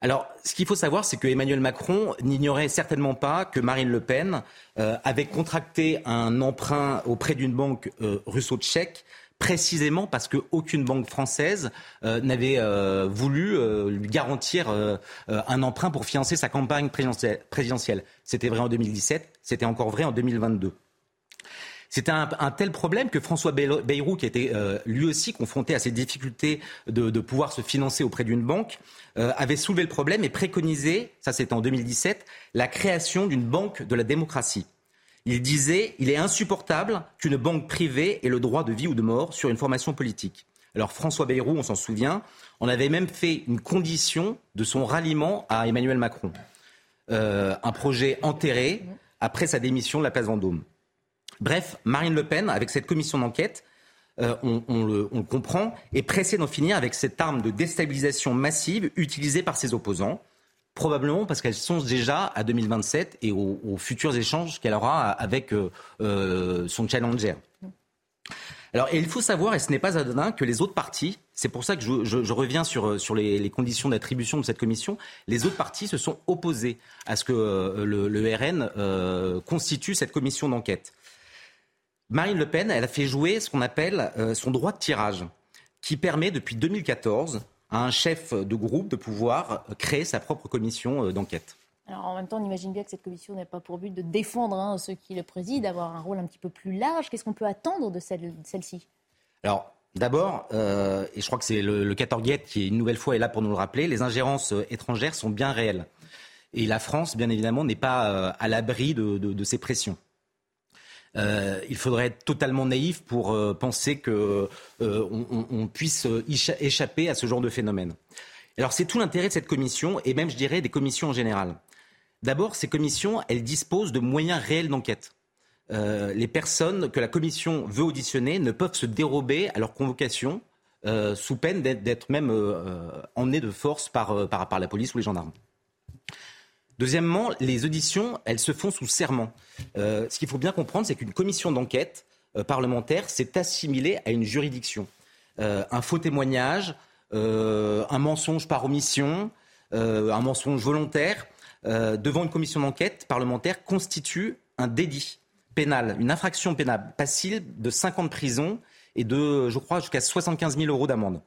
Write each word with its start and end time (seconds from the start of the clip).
Alors, 0.00 0.26
ce 0.44 0.54
qu'il 0.54 0.66
faut 0.66 0.76
savoir, 0.76 1.04
c'est 1.04 1.18
que 1.18 1.28
Emmanuel 1.28 1.60
Macron 1.60 2.14
n'ignorait 2.22 2.68
certainement 2.68 3.14
pas 3.14 3.44
que 3.44 3.60
Marine 3.60 3.88
Le 3.88 4.00
Pen 4.00 4.42
avait 4.76 5.24
contracté 5.24 6.00
un 6.04 6.42
emprunt 6.42 7.02
auprès 7.06 7.34
d'une 7.34 7.54
banque 7.54 7.90
russo-tchèque 8.26 9.06
précisément 9.38 10.06
parce 10.06 10.28
qu'aucune 10.28 10.84
banque 10.84 11.08
française 11.08 11.70
euh, 12.04 12.20
n'avait 12.20 12.58
euh, 12.58 13.06
voulu 13.10 13.56
euh, 13.56 13.90
lui 13.90 14.08
garantir 14.08 14.68
un 15.28 15.62
emprunt 15.62 15.90
pour 15.90 16.04
financer 16.04 16.36
sa 16.36 16.48
campagne 16.48 16.88
présidentielle. 16.88 18.04
C'était 18.24 18.48
vrai 18.48 18.60
en 18.60 18.68
2017, 18.68 19.32
c'était 19.42 19.66
encore 19.66 19.90
vrai 19.90 20.04
en 20.04 20.12
2022. 20.12 20.72
C'était 21.88 22.10
un, 22.10 22.50
tel 22.50 22.72
problème 22.72 23.10
que 23.10 23.20
François 23.20 23.52
Bayrou, 23.52 24.16
qui 24.16 24.26
était 24.26 24.52
lui 24.86 25.06
aussi 25.06 25.32
confronté 25.32 25.74
à 25.74 25.78
ces 25.78 25.92
difficultés 25.92 26.60
de, 26.88 27.10
de 27.10 27.20
pouvoir 27.20 27.52
se 27.52 27.62
financer 27.62 28.02
auprès 28.02 28.24
d'une 28.24 28.42
banque, 28.42 28.78
avait 29.14 29.56
soulevé 29.56 29.82
le 29.82 29.88
problème 29.88 30.24
et 30.24 30.28
préconisé, 30.28 31.12
ça 31.20 31.32
c'était 31.32 31.54
en 31.54 31.60
2017, 31.60 32.26
la 32.54 32.66
création 32.66 33.26
d'une 33.26 33.44
banque 33.44 33.82
de 33.82 33.94
la 33.94 34.02
démocratie. 34.02 34.66
Il 35.26 35.42
disait 35.42 35.94
Il 35.98 36.08
est 36.08 36.16
insupportable 36.16 37.02
qu'une 37.18 37.36
banque 37.36 37.68
privée 37.68 38.24
ait 38.24 38.30
le 38.30 38.40
droit 38.40 38.64
de 38.64 38.72
vie 38.72 38.86
ou 38.86 38.94
de 38.94 39.02
mort 39.02 39.34
sur 39.34 39.50
une 39.50 39.56
formation 39.58 39.92
politique. 39.92 40.46
Alors 40.74 40.92
François 40.92 41.26
Bayrou, 41.26 41.56
on 41.56 41.62
s'en 41.62 41.74
souvient, 41.74 42.22
on 42.60 42.68
avait 42.68 42.88
même 42.88 43.08
fait 43.08 43.42
une 43.48 43.60
condition 43.60 44.38
de 44.54 44.64
son 44.64 44.84
ralliement 44.84 45.46
à 45.48 45.66
Emmanuel 45.66 45.98
Macron. 45.98 46.32
Euh, 47.10 47.56
un 47.62 47.72
projet 47.72 48.18
enterré 48.22 48.84
après 49.20 49.46
sa 49.46 49.58
démission 49.58 49.98
de 49.98 50.04
la 50.04 50.10
place 50.10 50.26
Vendôme. 50.26 50.62
Bref, 51.40 51.76
Marine 51.84 52.14
Le 52.14 52.24
Pen, 52.24 52.48
avec 52.50 52.70
cette 52.70 52.86
commission 52.86 53.18
d'enquête, 53.18 53.64
euh, 54.20 54.34
on, 54.42 54.84
le, 54.84 55.04
comprend, 55.22 55.74
est 55.92 56.02
pressée 56.02 56.38
d'en 56.38 56.46
finir 56.46 56.76
avec 56.76 56.94
cette 56.94 57.20
arme 57.20 57.42
de 57.42 57.50
déstabilisation 57.50 58.32
massive 58.32 58.90
utilisée 58.96 59.42
par 59.42 59.56
ses 59.56 59.74
opposants. 59.74 60.22
Probablement 60.76 61.24
parce 61.24 61.40
qu'elle 61.40 61.54
songe 61.54 61.84
déjà 61.86 62.26
à 62.26 62.44
2027 62.44 63.16
et 63.22 63.32
aux, 63.32 63.78
futurs 63.78 64.14
échanges 64.14 64.60
qu'elle 64.60 64.74
aura 64.74 65.08
avec 65.08 65.54
euh, 65.54 65.70
euh, 66.02 66.68
son 66.68 66.86
challenger. 66.86 67.34
Alors, 68.74 68.86
il 68.92 69.06
faut 69.06 69.22
savoir, 69.22 69.54
et 69.54 69.58
ce 69.58 69.70
n'est 69.70 69.78
pas 69.78 69.96
anodin, 69.96 70.32
que 70.32 70.44
les 70.44 70.60
autres 70.60 70.74
partis, 70.74 71.18
c'est 71.32 71.48
pour 71.48 71.64
ça 71.64 71.76
que 71.76 71.82
je, 71.82 72.32
reviens 72.32 72.62
sur, 72.62 73.00
sur 73.00 73.14
les, 73.14 73.48
conditions 73.48 73.88
d'attribution 73.88 74.38
de 74.38 74.44
cette 74.44 74.58
commission, 74.58 74.98
les 75.28 75.46
autres 75.46 75.56
partis 75.56 75.88
se 75.88 75.96
sont 75.96 76.18
opposés 76.26 76.76
à 77.06 77.16
ce 77.16 77.24
que 77.24 77.32
euh, 77.32 77.86
le, 77.86 78.34
RN 78.36 79.40
constitue 79.46 79.94
cette 79.94 80.12
commission 80.12 80.50
d'enquête. 80.50 80.92
Marine 82.10 82.36
Le 82.36 82.50
Pen, 82.50 82.70
elle 82.70 82.84
a 82.84 82.88
fait 82.88 83.06
jouer 83.06 83.40
ce 83.40 83.48
qu'on 83.48 83.62
appelle 83.62 84.12
son 84.34 84.50
droit 84.50 84.72
de 84.72 84.78
tirage 84.78 85.24
qui 85.80 85.96
permet 85.96 86.30
depuis 86.30 86.54
2014 86.54 87.46
à 87.76 87.84
un 87.84 87.90
chef 87.90 88.32
de 88.32 88.54
groupe 88.54 88.88
de 88.88 88.96
pouvoir 88.96 89.64
créer 89.78 90.04
sa 90.04 90.20
propre 90.20 90.48
commission 90.48 91.10
d'enquête. 91.12 91.56
Alors 91.88 92.06
en 92.06 92.16
même 92.16 92.26
temps, 92.26 92.40
on 92.40 92.44
imagine 92.44 92.72
bien 92.72 92.82
que 92.82 92.90
cette 92.90 93.02
commission 93.02 93.34
n'a 93.34 93.44
pas 93.44 93.60
pour 93.60 93.78
but 93.78 93.94
de 93.94 94.02
défendre 94.02 94.56
hein, 94.56 94.78
ceux 94.78 94.94
qui 94.94 95.14
le 95.14 95.22
président, 95.22 95.62
d'avoir 95.62 95.94
un 95.94 96.00
rôle 96.00 96.18
un 96.18 96.26
petit 96.26 96.38
peu 96.38 96.48
plus 96.48 96.72
large. 96.72 97.08
Qu'est-ce 97.10 97.24
qu'on 97.24 97.32
peut 97.32 97.46
attendre 97.46 97.90
de 97.90 98.00
celle-ci? 98.00 98.88
Alors 99.44 99.72
D'abord, 99.96 100.46
euh, 100.52 101.06
et 101.14 101.22
je 101.22 101.26
crois 101.26 101.38
que 101.38 101.44
c'est 101.44 101.62
le, 101.62 101.82
le 101.82 101.94
14 101.94 102.22
qui, 102.44 102.68
une 102.68 102.76
nouvelle 102.76 102.98
fois, 102.98 103.16
est 103.16 103.18
là 103.18 103.30
pour 103.30 103.40
nous 103.40 103.48
le 103.48 103.54
rappeler, 103.54 103.86
les 103.88 104.02
ingérences 104.02 104.52
euh, 104.52 104.66
étrangères 104.68 105.14
sont 105.14 105.30
bien 105.30 105.52
réelles. 105.52 105.86
Et 106.52 106.66
la 106.66 106.78
France, 106.78 107.16
bien 107.16 107.30
évidemment, 107.30 107.64
n'est 107.64 107.74
pas 107.76 108.10
euh, 108.10 108.32
à 108.38 108.48
l'abri 108.48 108.92
de, 108.92 109.44
ces 109.44 109.56
pressions. 109.56 109.96
Il 111.16 111.76
faudrait 111.76 112.06
être 112.06 112.24
totalement 112.24 112.66
naïf 112.66 113.02
pour 113.02 113.36
penser 113.58 113.98
qu'on 114.00 114.48
on 114.80 115.66
puisse 115.68 116.06
échapper 116.28 117.08
à 117.08 117.14
ce 117.14 117.26
genre 117.26 117.40
de 117.40 117.48
phénomène. 117.48 117.94
C'est 118.70 118.86
tout 118.86 118.98
l'intérêt 118.98 119.28
de 119.28 119.32
cette 119.32 119.46
commission, 119.46 120.00
et 120.04 120.14
même, 120.14 120.30
je 120.30 120.36
dirais, 120.36 120.60
des 120.60 120.68
commissions 120.68 121.08
en 121.08 121.12
général. 121.12 121.56
D'abord, 122.22 122.56
ces 122.56 122.68
commissions, 122.68 123.22
elles 123.28 123.44
disposent 123.44 123.92
de 123.92 124.00
moyens 124.00 124.42
réels 124.42 124.68
d'enquête. 124.68 125.12
Euh, 125.72 126.14
les 126.14 126.28
personnes 126.28 126.90
que 126.90 127.00
la 127.00 127.08
commission 127.08 127.66
veut 127.66 127.82
auditionner 127.82 128.38
ne 128.38 128.52
peuvent 128.52 128.74
se 128.74 128.86
dérober 128.86 129.50
à 129.50 129.58
leur 129.58 129.74
convocation 129.74 130.40
euh, 130.86 131.14
sous 131.16 131.36
peine 131.36 131.62
d'être 131.62 132.10
même 132.10 132.30
euh, 132.30 133.02
emmenées 133.16 133.40
de 133.40 133.50
force 133.50 133.88
par, 133.88 134.14
la 134.58 134.68
police 134.68 134.94
ou 134.94 134.98
les 134.98 135.04
gendarmes. 135.04 135.32
Deuxièmement, 136.78 137.30
les 137.40 137.64
auditions, 137.64 138.20
elles 138.24 138.38
se 138.38 138.52
font 138.52 138.70
sous 138.70 138.86
serment. 138.86 139.32
ce 139.76 140.18
qu'il 140.18 140.28
faut 140.28 140.38
bien 140.38 140.52
comprendre, 140.52 140.86
c'est 140.86 140.94
qu'une 140.94 141.12
commission 141.12 141.52
d'enquête 141.52 142.04
parlementaire 142.46 143.08
s'est 143.08 143.38
assimilée 143.38 143.98
à 144.04 144.10
une 144.10 144.24
juridiction. 144.24 144.86
un 145.38 145.82
faux 145.82 145.98
témoignage, 145.98 146.74
un 147.12 147.98
mensonge 147.98 148.46
par 148.46 148.64
omission, 148.64 149.30
un 149.72 150.20
mensonge 150.20 150.60
volontaire, 150.60 151.26
devant 151.64 152.24
une 152.24 152.30
commission 152.30 152.60
d'enquête 152.60 153.06
parlementaire 153.08 153.64
constitue 153.64 154.36
un 154.58 154.66
délit 154.66 155.18
pénale, 155.54 155.96
une 155.98 156.10
infraction 156.10 156.54
pénale 156.54 156.92
passible 156.96 157.46
de 157.56 157.70
5 157.70 157.98
ans 157.98 158.04
de 158.04 158.08
prison 158.08 158.60
et 158.94 159.04
de, 159.04 159.48
je 159.48 159.58
crois, 159.58 159.80
jusqu'à 159.80 160.00
75 160.00 160.56
000 160.58 160.68
euros 160.68 160.86
d'amende. 160.86 161.20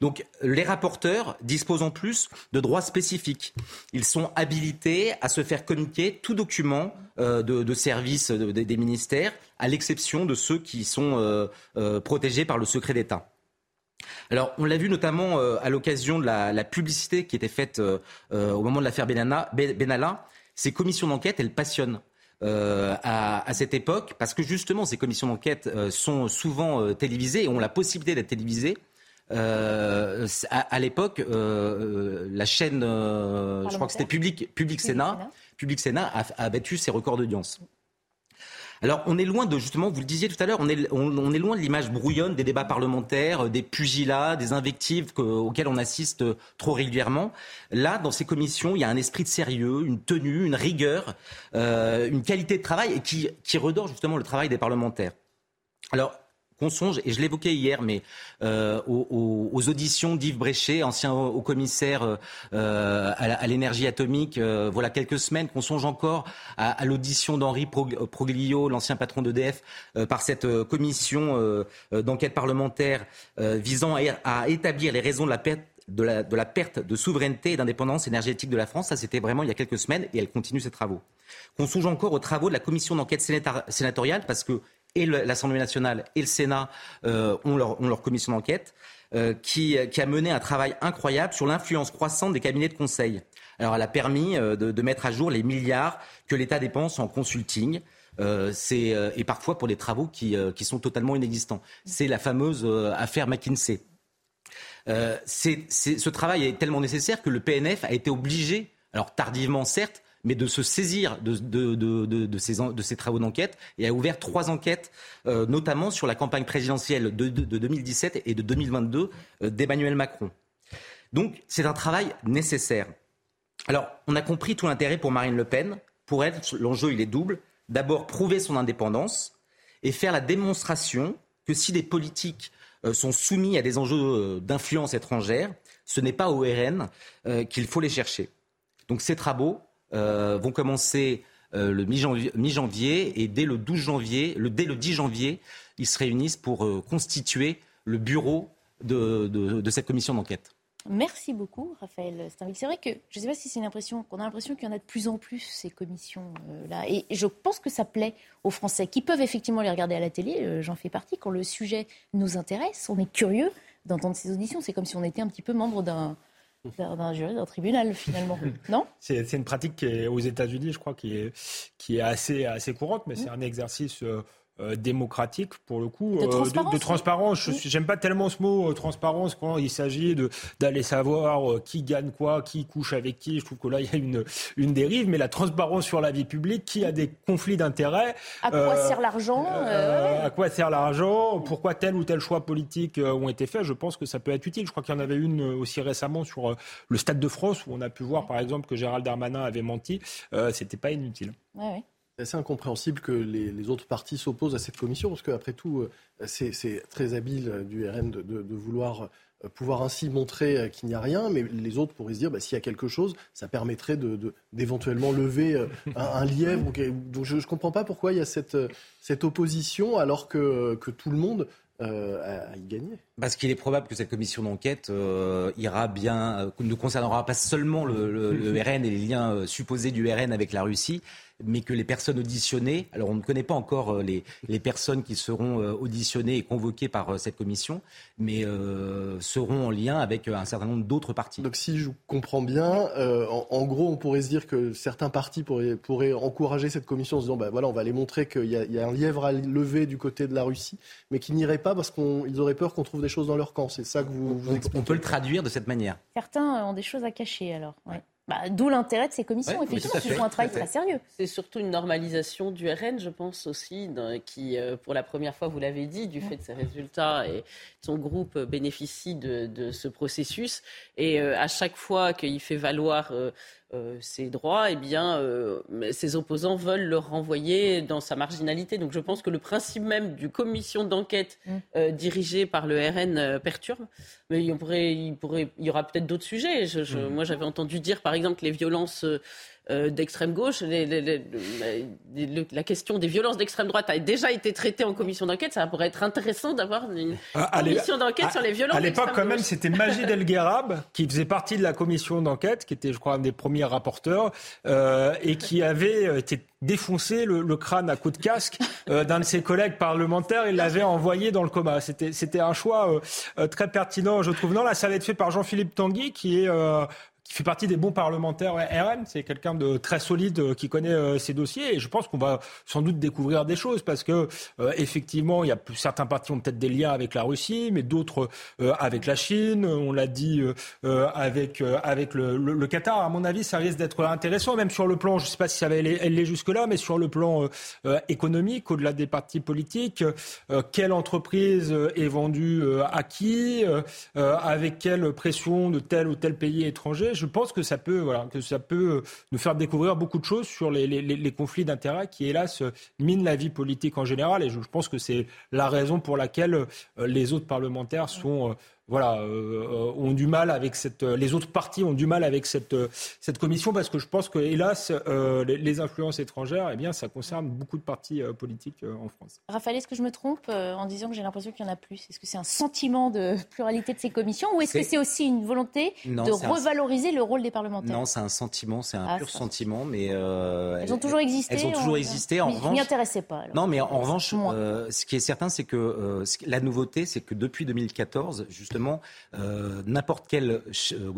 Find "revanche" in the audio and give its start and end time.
382.48-382.64, 384.00-384.30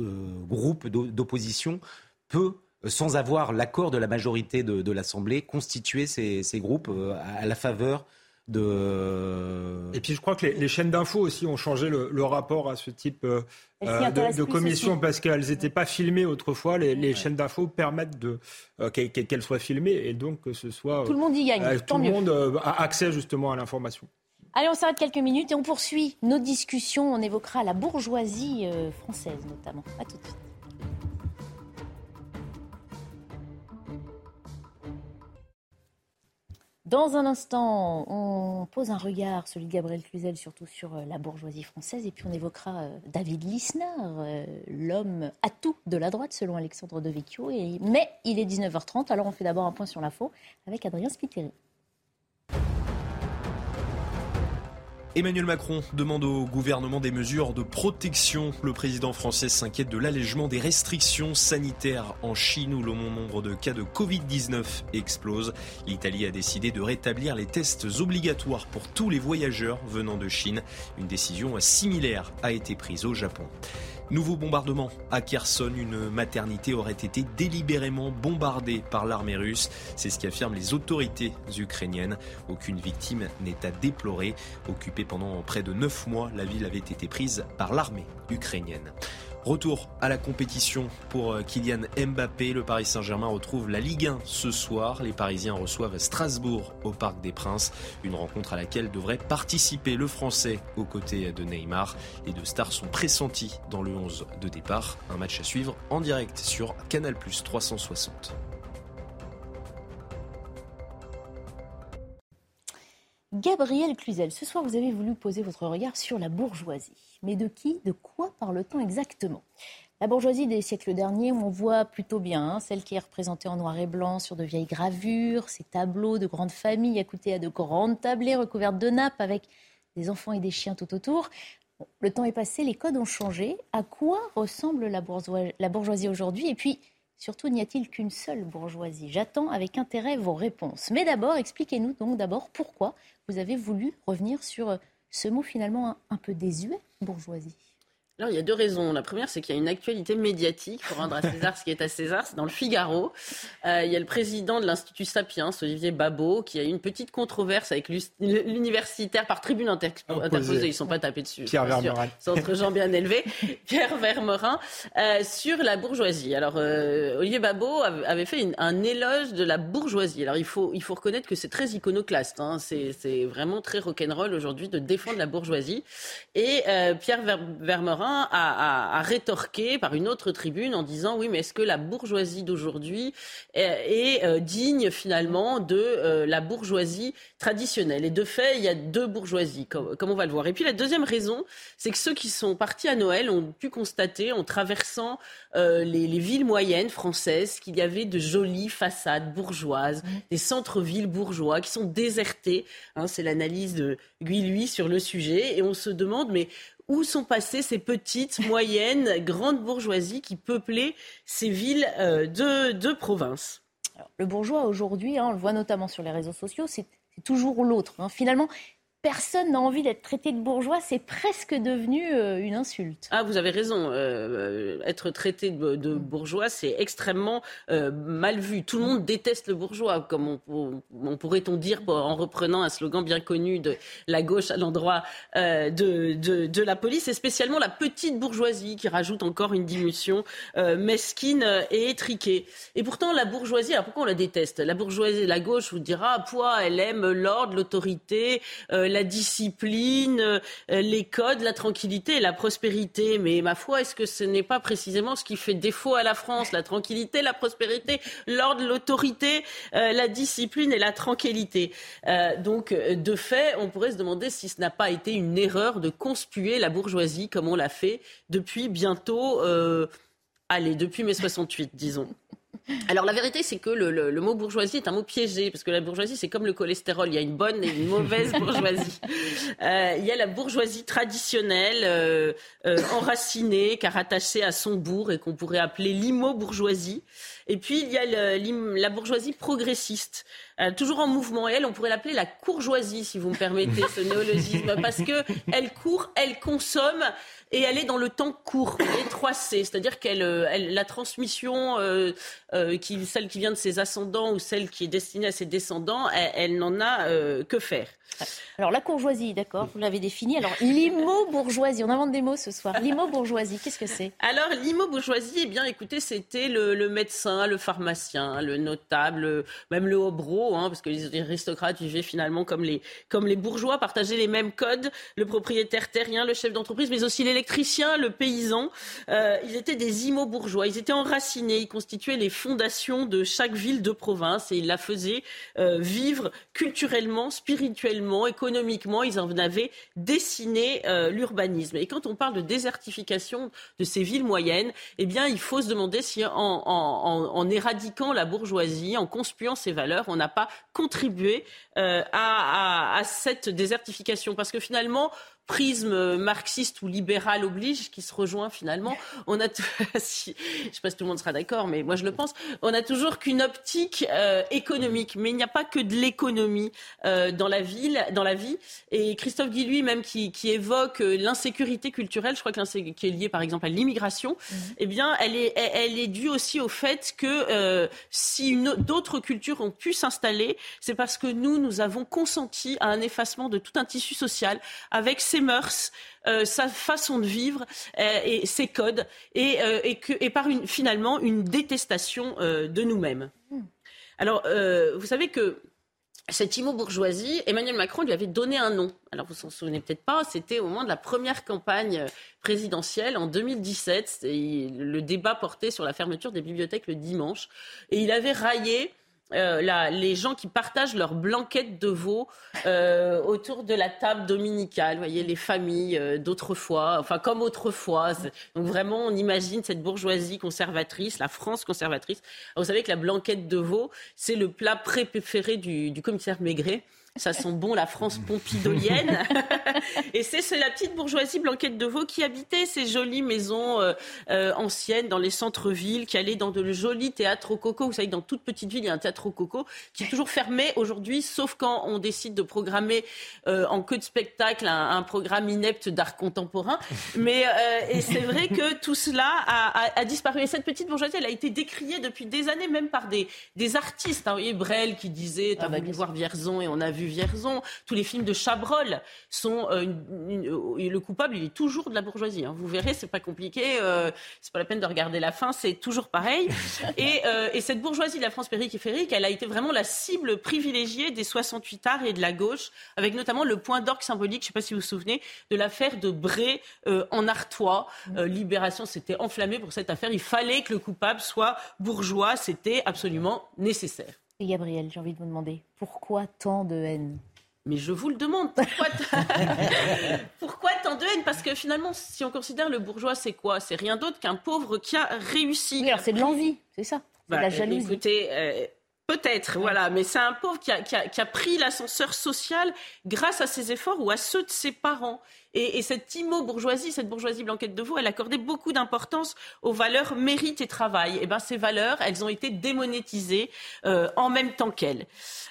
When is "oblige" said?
357.44-357.90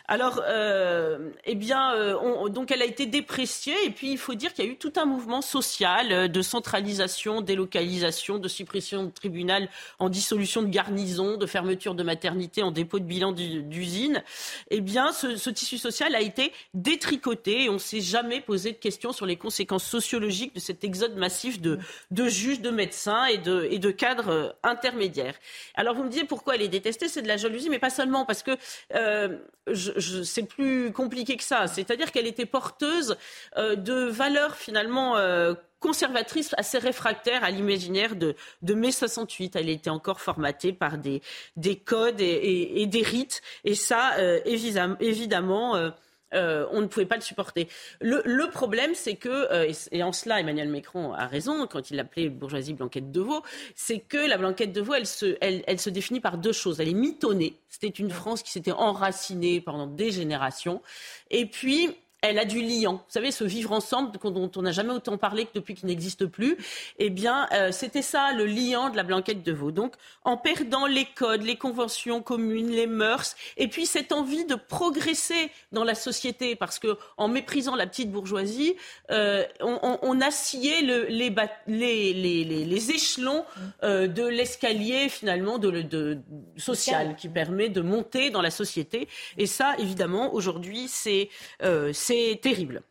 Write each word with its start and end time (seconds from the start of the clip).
Alors, 0.08 0.42
euh, 0.48 1.30
eh 1.46 1.56
bien, 1.56 1.94
euh, 1.94 2.50
donc 2.50 2.72
elle 2.72 2.82
a 2.82 2.86
été 2.86 3.06
dépréciée. 3.06 3.76
Et 3.86 3.92
puis, 3.92 4.12
il 4.12 4.18
faut 4.18 4.34
dire 4.34 4.54
qu'il 4.54 4.66
y 4.66 4.68
a 4.68 4.72
eu 4.72 4.78
tout 4.78 4.94
un 4.96 5.06
mouvement 5.06 5.42
social 5.42 6.32
de 6.32 6.42
centralisation, 6.42 7.42
délocalisation, 7.42 8.40
de 8.40 8.48
suppression 8.48 9.04
de 9.04 9.12
tribunal 9.12 9.70
en 10.00 10.10
dissolution 10.10 10.64
de 10.64 10.68
garnison, 10.68 11.38
de 11.38 11.46
fermeture 11.46 11.94
de 11.94 12.04
maternité 12.04 12.64
en 12.64 12.72
dépôt 12.72 13.00
de 13.00 13.06
bilan 13.06 13.34
d'usine. 13.34 14.24
Eh 14.72 14.82
bien, 14.82 15.12
ce, 15.12 15.38
ce, 15.38 15.50
tissu 15.50 15.78
social 15.78 16.16
a 16.16 16.22
été 16.22 16.52
détricoté 16.74 17.66
et 17.66 17.70
on 17.70 17.74
ne 17.74 17.78
s'est 17.78 18.02
jamais 18.02 18.42
posé 18.42 18.72
de 18.72 18.78
questions 18.78 19.14
sur 19.14 19.26
les 19.26 19.36
conséquences 19.36 19.91
sociologique 19.92 20.56
de 20.56 20.60
cet 20.60 20.84
exode 20.84 21.16
massif 21.18 21.62
de, 21.62 21.78
de 22.12 22.28
juges, 22.28 22.62
de 22.62 22.70
médecins 22.70 23.26
et 23.26 23.38
de, 23.38 23.68
et 23.70 23.78
de 23.78 23.92
cadres 23.92 24.30
euh, 24.30 24.50
intermédiaires. 24.64 25.36
Alors 25.76 25.96
vous 25.96 26.04
me 26.04 26.10
disiez 26.10 26.26
pourquoi 26.26 26.56
elle 26.56 26.62
est 26.62 26.70
détestée, 26.70 27.10
c'est 27.10 27.22
de 27.22 27.28
la 27.28 27.38
jalousie, 27.38 27.70
mais 27.70 27.80
pas 27.80 27.90
seulement, 27.90 28.26
parce 28.26 28.44
que 28.44 28.52
euh, 28.96 29.38
c'est 30.24 30.48
plus 30.48 30.92
compliqué 30.94 31.36
que 31.36 31.44
ça. 31.44 31.68
C'est-à-dire 31.68 32.12
qu'elle 32.12 32.28
était 32.28 32.46
porteuse 32.46 33.18
euh, 33.58 33.76
de 33.76 34.06
valeurs 34.06 34.56
finalement 34.56 35.18
conservatrices 35.80 36.54
assez 36.58 36.78
réfractaires 36.78 37.44
à 37.44 37.50
l'imaginaire 37.50 38.16
de, 38.16 38.36
de 38.62 38.74
mai 38.74 38.92
68. 38.92 39.56
Elle 39.56 39.70
était 39.70 39.90
encore 39.90 40.22
formatée 40.22 40.74
par 40.74 40.98
des, 40.98 41.22
des 41.56 41.76
codes 41.76 42.22
et, 42.22 42.86
des 42.86 43.02
rites. 43.02 43.42
Et 43.66 43.76
ça, 43.76 44.14
évidemment, 44.46 45.76
euh, 45.76 45.90
on 46.34 46.82
ne 46.82 46.88
pouvait 46.88 47.06
pas 47.06 47.16
le 47.16 47.22
supporter. 47.22 47.68
Le, 48.00 48.50
problème, 48.50 48.92
c'est 48.96 49.16
que, 49.16 49.30
euh, 49.30 49.72
et 49.92 50.04
en 50.04 50.12
cela 50.12 50.40
Emmanuel 50.40 50.70
Macron 50.70 51.14
a 51.14 51.28
raison 51.28 51.68
quand 51.68 51.92
il 51.92 51.98
l'appelait 51.98 52.30
bourgeoisie 52.30 52.74
blanquette 52.74 53.12
de 53.12 53.22
veau, 53.22 53.44
c'est 53.76 54.00
que 54.00 54.18
la 54.18 54.38
blanquette 54.38 54.74
de 54.74 54.82
veau, 54.82 54.94
elle 54.94 55.08
se, 55.08 55.38
elle, 55.42 55.80
se 55.80 55.90
définit 55.90 56.20
par 56.20 56.38
deux 56.38 56.52
choses. 56.52 56.80
Elle 56.80 56.90
est 56.90 56.94
mitonnée, 56.94 57.56
c'était 57.70 57.88
une 57.88 58.10
France 58.10 58.44
qui 58.44 58.52
s'était 58.52 58.72
enracinée 58.72 59.62
pendant 59.62 59.88
des 59.88 60.12
générations, 60.12 60.82
et 61.30 61.46
puis 61.46 61.96
elle 62.22 62.38
a 62.38 62.46
du 62.46 62.62
liant. 62.62 62.94
Vous 62.94 63.02
savez, 63.10 63.32
ce 63.32 63.44
vivre 63.44 63.72
ensemble 63.72 64.12
dont 64.24 64.52
on 64.56 64.62
n'a 64.62 64.72
jamais 64.72 64.94
autant 64.94 65.18
parlé 65.18 65.46
que 65.46 65.52
depuis 65.56 65.74
qu'il 65.74 65.88
n'existe 65.88 66.28
plus. 66.28 66.56
Eh 67.00 67.10
bien, 67.10 67.48
euh, 67.52 67.72
c'était 67.72 68.04
ça 68.04 68.32
le 68.34 68.46
liant 68.46 68.90
de 68.92 68.96
la 68.96 69.02
blanquette 69.02 69.42
de 69.42 69.52
veau. 69.52 69.72
Donc, 69.72 69.96
en 70.24 70.38
perdant 70.38 70.86
les 70.86 71.06
codes, 71.06 71.42
les 71.42 71.56
conventions 71.56 72.22
communes, 72.22 72.70
les 72.70 72.86
mœurs, 72.86 73.36
et 73.58 73.68
puis 73.68 73.88
cette 73.88 74.12
envie 74.12 74.46
de 74.46 74.54
progresser 74.54 75.50
dans 75.72 75.84
la 75.84 75.96
société, 75.96 76.56
parce 76.56 76.78
que 76.78 76.96
en 77.18 77.28
méprisant 77.28 77.76
la 77.76 77.88
petite 77.88 78.12
bourgeoisie, 78.12 78.76
euh, 79.10 79.44
on, 79.60 79.98
on, 80.02 80.22
a 80.22 80.30
scié 80.30 80.82
le, 80.84 81.06
les, 81.08 81.34
les, 81.68 82.14
les, 82.14 82.44
les, 82.44 82.92
échelons 82.92 83.46
euh, 83.84 84.08
de 84.08 84.26
l'escalier 84.26 85.10
finalement 85.10 85.58
de, 85.58 85.82
de, 85.82 86.20
social 86.58 87.16
qui 87.16 87.30
permet 87.30 87.70
de 87.70 87.82
monter 87.82 88.30
dans 88.30 88.42
la 88.42 88.52
société. 88.52 89.08
Et 89.40 89.48
ça, 89.48 89.74
évidemment, 89.80 90.34
aujourd'hui, 90.34 90.88
c'est 90.88 91.30
c'est 92.12 92.40
terrible. 92.42 92.84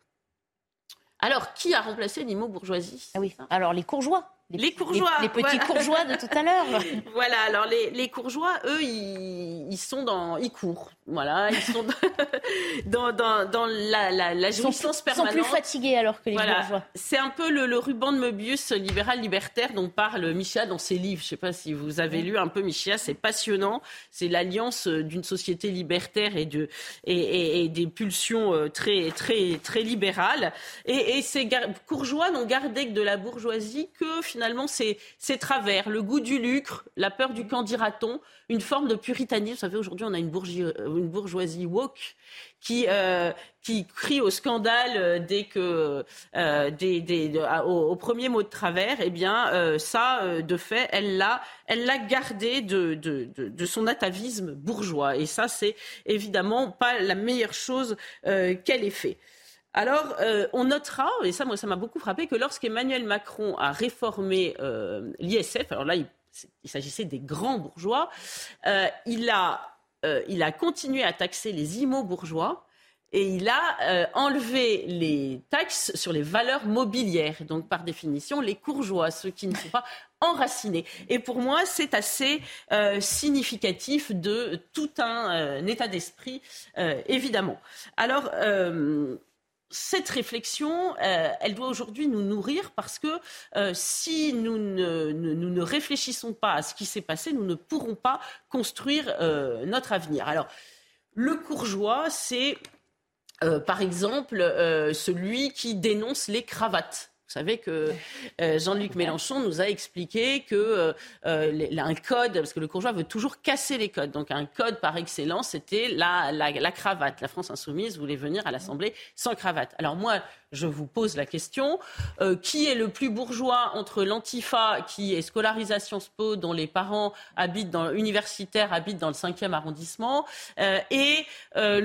Alors, 1.18 1.53
qui 1.53 1.75
a 1.75 1.83
remplacé 1.83 2.25
l'IMO 2.25 2.49
bourgeoisie? 2.49 3.11
Ah 3.14 3.21
oui. 3.21 3.37
Alors, 3.51 3.73
les 3.75 3.83
courgeois. 3.83 4.35
Les, 4.53 4.73
courgeois. 4.73 5.11
Les, 5.23 5.29
petits 5.29 5.59
courgeois 5.61 6.05
de 6.05 6.17
tout 6.17 6.27
à 6.37 6.43
l'heure. 6.43 6.83
voilà, 7.15 7.37
alors 7.47 7.67
les, 7.67 7.91
les 7.91 8.09
courgeois, 8.09 8.55
eux, 8.65 8.83
ils, 8.83 9.69
ils, 9.71 9.77
sont 9.77 10.03
dans. 10.03 10.39
Ils 10.39 10.51
courent. 10.51 10.91
Voilà, 11.07 11.51
ils 11.51 11.63
sont 11.63 11.85
dans, 12.87 13.13
dans, 13.13 13.49
dans 13.49 13.67
la, 13.67 14.11
la, 14.11 14.35
la 14.35 14.51
jouissance 14.51 15.03
permanente. 15.03 15.35
Ils 15.35 15.39
sont 15.39 15.45
plus 15.45 15.57
fatigués 15.57 15.97
alors 15.97 16.21
que 16.21 16.31
les 16.31 16.37
bourgeois. 16.37 16.83
C'est 16.97 17.17
un 17.17 17.31
peu 17.31 17.49
le, 17.49 17.67
le, 17.67 17.79
ruban 17.79 18.13
de 18.13 18.19
Möbius 18.19 18.73
libéral-libertaire 18.73 19.73
dont 19.73 19.89
parle 19.89 20.33
Micha 20.33 20.67
dans 20.67 20.79
ses 20.79 20.97
livres. 20.97 21.21
Je 21.21 21.27
ne 21.27 21.29
sais 21.31 21.37
pas 21.37 21.53
si 21.53 21.73
vous 21.73 22.01
avez 22.01 22.21
lu 22.21 22.37
un 22.37 22.49
peu 22.49 22.63
Micha, 22.63 22.99
c'est 22.99 23.15
passionnant. 23.15 23.83
C'est 24.11 24.29
l'alliance 24.29 24.89
d'une 24.89 25.23
société 25.23 25.71
libertaire 25.71 26.37
et, 26.37 26.47
de, 26.47 26.69
et, 27.05 27.15
et, 27.15 27.65
et, 27.65 27.69
des 27.69 27.87
pulsions 27.87 28.53
euh, 28.53 28.69
très, 28.69 29.13
très, 29.13 29.61
très 29.63 29.83
libérales. 29.83 30.53
Et, 30.87 31.19
et 31.19 31.23
ces 31.23 31.49
courgeois 31.87 32.33
n'ont 32.33 32.47
gardé 32.47 32.89
que 32.89 32.93
de 32.93 33.03
la 33.03 33.17
bourgeoisie 33.17 33.91
que 33.99 34.23
finalement 34.23 34.39
ces, 34.66 34.99
ces 35.18 35.38
travers, 35.38 35.88
le 35.88 36.03
goût 36.03 36.20
du 36.20 36.38
lucre, 36.38 36.84
la 36.97 37.11
peur 37.11 37.30
du 37.30 37.47
candidaton, 37.47 38.20
une 38.49 38.61
forme 38.61 38.88
de 38.88 38.95
puritanisme. 38.95 39.55
Vous 39.55 39.61
savez, 39.61 39.76
aujourd'hui, 39.76 40.07
on 40.09 40.14
a 40.14 40.18
une 40.18 40.30
euh, 40.34 40.97
une 40.97 41.09
bourgeoisie 41.09 41.66
woke 41.66 42.16
qui, 42.61 42.86
euh, 42.88 43.32
qui 43.62 43.86
crie 43.86 44.20
au 44.20 44.30
scandale 44.30 44.93
euh, 44.97 45.18
dès 45.18 45.45
que, 45.45 46.05
au, 47.64 47.97
premier 47.97 48.28
mot 48.28 48.43
de 48.43 48.49
travers, 48.49 48.97
eh 49.01 49.11
bien, 49.11 49.78
ça, 49.78 50.43
de 50.43 50.57
fait, 50.57 50.88
elle 50.93 51.16
l'a, 51.16 51.43
elle 51.66 51.84
l'a 51.84 51.99
gardé 51.99 52.61
de, 52.61 52.95
de, 52.95 53.28
de, 53.36 53.49
de, 53.49 53.66
son 53.66 53.86
atavisme 53.86 54.53
bourgeois. 54.53 55.16
Et 55.16 55.26
ça, 55.26 55.49
c'est 55.49 55.76
évidemment 56.07 56.70
pas 56.70 56.99
la 57.01 57.14
meilleure 57.14 57.55
chose 57.55 57.97
qu'elle 58.24 58.84
ait 58.84 58.91
fait. 58.91 59.18
Alors, 59.73 60.16
on 60.53 60.64
notera, 60.64 61.09
et 61.23 61.33
ça, 61.33 61.45
moi, 61.45 61.57
ça 61.57 61.66
m'a 61.66 61.77
beaucoup 61.77 62.01
frappé, 62.01 62.27
que 62.27 62.35
lorsqu'Emmanuel 62.35 63.05
Macron 63.05 63.57
a 63.57 63.71
réformé 63.73 64.57
l'ISF, 65.18 65.71
alors 65.71 65.85
là, 65.85 65.95
il, 65.95 66.07
s'agissait 66.64 67.05
des 67.05 67.21
grands 67.21 67.59
bourgeois, 67.59 68.11
il 69.07 69.31
a 69.31 69.61
euh, 70.05 70.23
il 70.29 70.43
a 70.43 70.53
continué 70.53 71.03
à 71.03 71.12
taxer 71.12 71.53
les 71.53 71.83
immo 71.83 72.03
bourgeois 72.03 72.64
et 73.12 73.27
il 73.27 73.49
a 73.49 73.77
euh, 73.83 74.07
enlevé 74.14 74.85
les 74.87 75.43
taxes 75.51 75.93
sur 75.95 76.12
les 76.12 76.23
valeurs 76.23 76.64
mobilières. 76.64 77.37
Donc, 77.41 77.68
par 77.68 77.83
définition, 77.83 78.41
les 78.41 78.55
courgeois, 78.55 79.11
ceux 79.11 79.31
qui 79.31 79.49
ne 79.49 79.57
sont 79.57 79.68
pas 79.68 79.85
enracinés. 80.21 80.85
Et 81.09 81.18
pour 81.18 81.41
moi, 81.41 81.66
c'est 81.66 81.93
assez 81.95 82.41
euh, 82.73 83.01
significatif 83.01 84.12
de 84.12 84.61
tout 84.73 84.91
un 84.99 85.66
état 85.66 85.89
d'esprit, 85.89 86.41
évidemment. 87.07 87.61
Alors, 87.97 88.31
cette 89.71 90.09
réflexion, 90.09 90.97
euh, 90.97 91.31
elle 91.41 91.55
doit 91.55 91.68
aujourd'hui 91.68 92.09
nous 92.09 92.23
nourrir 92.23 92.73
parce 92.73 92.99
que 92.99 93.21
euh, 93.57 93.73
si 93.73 94.33
nous 94.33 94.59
ne, 94.59 95.61
réfléchissons 95.61 96.35
pas 96.35 96.55
à 96.55 96.62
ce 96.62 96.75
qui 96.75 96.85
s'est 96.85 97.01
passé, 97.01 97.33
nous 97.33 97.45
ne 97.45 97.55
pourrons 97.55 97.95
pas 97.95 98.21
construire 98.49 99.14
euh, 99.21 99.64
notre 99.66 99.93
avenir. 99.93 100.27
Alors, 100.27 100.49
le 101.14 101.37
courgeois, 101.37 102.11
c'est 102.11 102.59
par 103.66 103.81
exemple 103.81 104.37
celui 104.93 105.51
qui 105.53 105.75
dénonce 105.75 106.29
les 106.29 106.43
cravates. 106.43 107.11
Vous 107.31 107.35
savez 107.35 107.59
que 107.59 107.95
euh, 108.41 108.59
Jean-Luc 108.59 108.97
Mélenchon 108.97 109.39
nous 109.39 109.61
a 109.61 109.68
expliqué 109.68 110.41
que 110.41 110.57
euh, 110.57 110.93
euh, 111.26 111.68
un 111.78 111.95
code, 111.95 112.33
parce 112.33 112.53
que 112.53 112.59
le 112.59 112.66
courgeois 112.66 112.91
veut 112.91 113.05
toujours 113.05 113.41
casser 113.41 113.78
les 113.78 113.89
codes, 113.89 114.11
donc 114.11 114.33
un 114.33 114.47
code 114.47 114.81
par 114.81 114.97
excellence, 114.97 115.51
c'était 115.51 115.87
la, 115.91 116.33
la, 116.33 116.51
la, 116.51 116.72
cravate. 116.72 117.20
La 117.20 117.28
France 117.28 117.53
insoumise 117.53 118.01
voulait 118.01 118.16
venir 118.16 118.45
à 118.49 118.51
l'Assemblée 118.51 118.95
sans 119.14 119.37
cravate. 119.37 119.76
Alors 119.78 119.95
moi, 119.95 120.14
je 120.53 120.67
vous 120.67 120.87
pose 120.87 121.17
la 121.17 121.27
question 121.27 121.79
euh, 122.21 122.37
qui 122.37 122.67
est 122.67 122.75
le 122.75 122.89
plus 122.89 123.09
bourgeois 123.09 123.73
entre 123.75 124.03
l'Antifa, 124.03 124.81
qui 124.83 125.15
est 125.15 125.23
scolarisé 125.23 125.75
à 125.75 125.81
Sciences 125.81 126.09
Po, 126.09 126.35
dont 126.35 126.53
les 126.53 126.67
parents 126.67 127.13
habitent 127.37 127.71
dans 127.71 127.93
universitaires 127.93 128.73
habitent 128.73 128.99
dans 128.99 129.09
le 129.09 129.15
5e 129.15 129.53
arrondissement, 129.53 130.27
euh, 130.59 130.79
et 130.91 131.25
euh, 131.57 131.81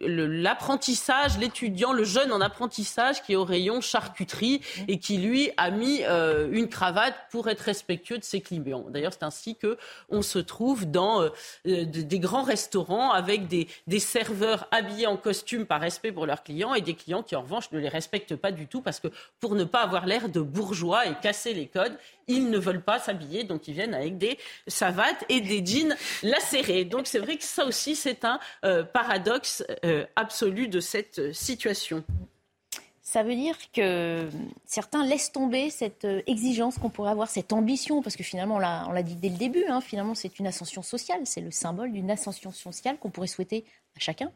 l'apprentissage, 0.00 1.38
l'étudiant, 1.38 1.92
le 1.92 2.04
jeune 2.04 2.32
en 2.32 2.40
apprentissage 2.40 3.22
qui 3.22 3.34
est 3.34 3.36
au 3.36 3.44
rayon 3.44 3.80
charcuterie 3.80 4.60
et 4.88 4.98
qui 4.98 5.18
lui 5.18 5.50
a 5.56 5.70
mis 5.70 6.02
une 6.04 6.68
cravate 6.68 7.14
pour 7.30 7.48
être 7.48 7.60
respectueux 7.60 8.18
de 8.18 8.24
ses 8.24 8.40
clients. 8.40 8.86
D'ailleurs, 8.88 9.12
c'est 9.12 9.24
ainsi 9.24 9.56
que 9.56 9.78
on 10.08 10.22
se 10.22 10.38
trouve 10.38 10.90
dans 10.90 11.28
des 11.64 12.18
grands 12.18 12.42
restaurants 12.42 13.10
avec 13.10 13.46
des 13.48 14.00
serveurs 14.00 14.66
habillés 14.70 15.06
en 15.06 15.16
costume 15.16 15.43
par 15.66 15.80
respect 15.80 16.12
pour 16.12 16.26
leurs 16.26 16.42
clients 16.42 16.74
et 16.74 16.80
des 16.80 16.94
clients 16.94 17.22
qui, 17.22 17.36
en 17.36 17.42
revanche, 17.42 17.70
ne 17.72 17.78
les 17.78 17.88
respectent 17.88 18.36
pas 18.36 18.52
du 18.52 18.66
tout 18.66 18.80
parce 18.80 19.00
que 19.00 19.08
pour 19.40 19.54
ne 19.54 19.64
pas 19.64 19.82
avoir 19.82 20.06
l'air 20.06 20.28
de 20.28 20.40
bourgeois 20.40 21.06
et 21.06 21.14
casser 21.22 21.54
les 21.54 21.66
codes, 21.66 21.96
ils 22.26 22.50
ne 22.50 22.58
veulent 22.58 22.82
pas 22.82 22.98
s'habiller, 22.98 23.44
donc 23.44 23.68
ils 23.68 23.74
viennent 23.74 23.94
avec 23.94 24.18
des 24.18 24.38
savates 24.66 25.24
et 25.28 25.40
des 25.40 25.64
jeans 25.64 25.94
lacérés. 26.22 26.84
Donc 26.84 27.06
c'est 27.06 27.18
vrai 27.18 27.36
que 27.36 27.44
ça 27.44 27.64
aussi, 27.66 27.94
c'est 27.94 28.24
un 28.24 28.40
euh, 28.64 28.82
paradoxe 28.82 29.62
euh, 29.84 30.06
absolu 30.16 30.68
de 30.68 30.80
cette 30.80 31.32
situation. 31.32 32.04
Ça 33.14 33.22
veut 33.22 33.36
dire 33.36 33.56
que 33.72 34.28
certains 34.64 35.06
laissent 35.06 35.30
tomber 35.30 35.70
cette 35.70 36.04
euh, 36.04 36.22
exigence 36.26 36.78
qu'on 36.78 36.90
pourrait 36.90 37.12
avoir, 37.12 37.28
cette 37.28 37.52
ambition, 37.52 38.02
parce 38.02 38.16
que 38.16 38.24
finalement, 38.24 38.56
on 38.56 38.58
l'a 38.92 39.02
dit 39.04 39.14
dès 39.14 39.28
le 39.28 39.36
début, 39.36 39.64
hein, 39.68 39.80
finalement, 39.80 40.16
c'est 40.16 40.40
une 40.40 40.48
ascension 40.48 40.82
sociale, 40.82 41.20
c'est 41.24 41.40
le 41.40 41.52
symbole 41.52 41.92
d'une 41.92 42.10
ascension 42.10 42.50
sociale 42.50 42.98
qu'on 42.98 43.10
pourrait 43.10 43.28
souhaiter 43.28 43.66
à 43.94 44.00
chacun. 44.00 44.32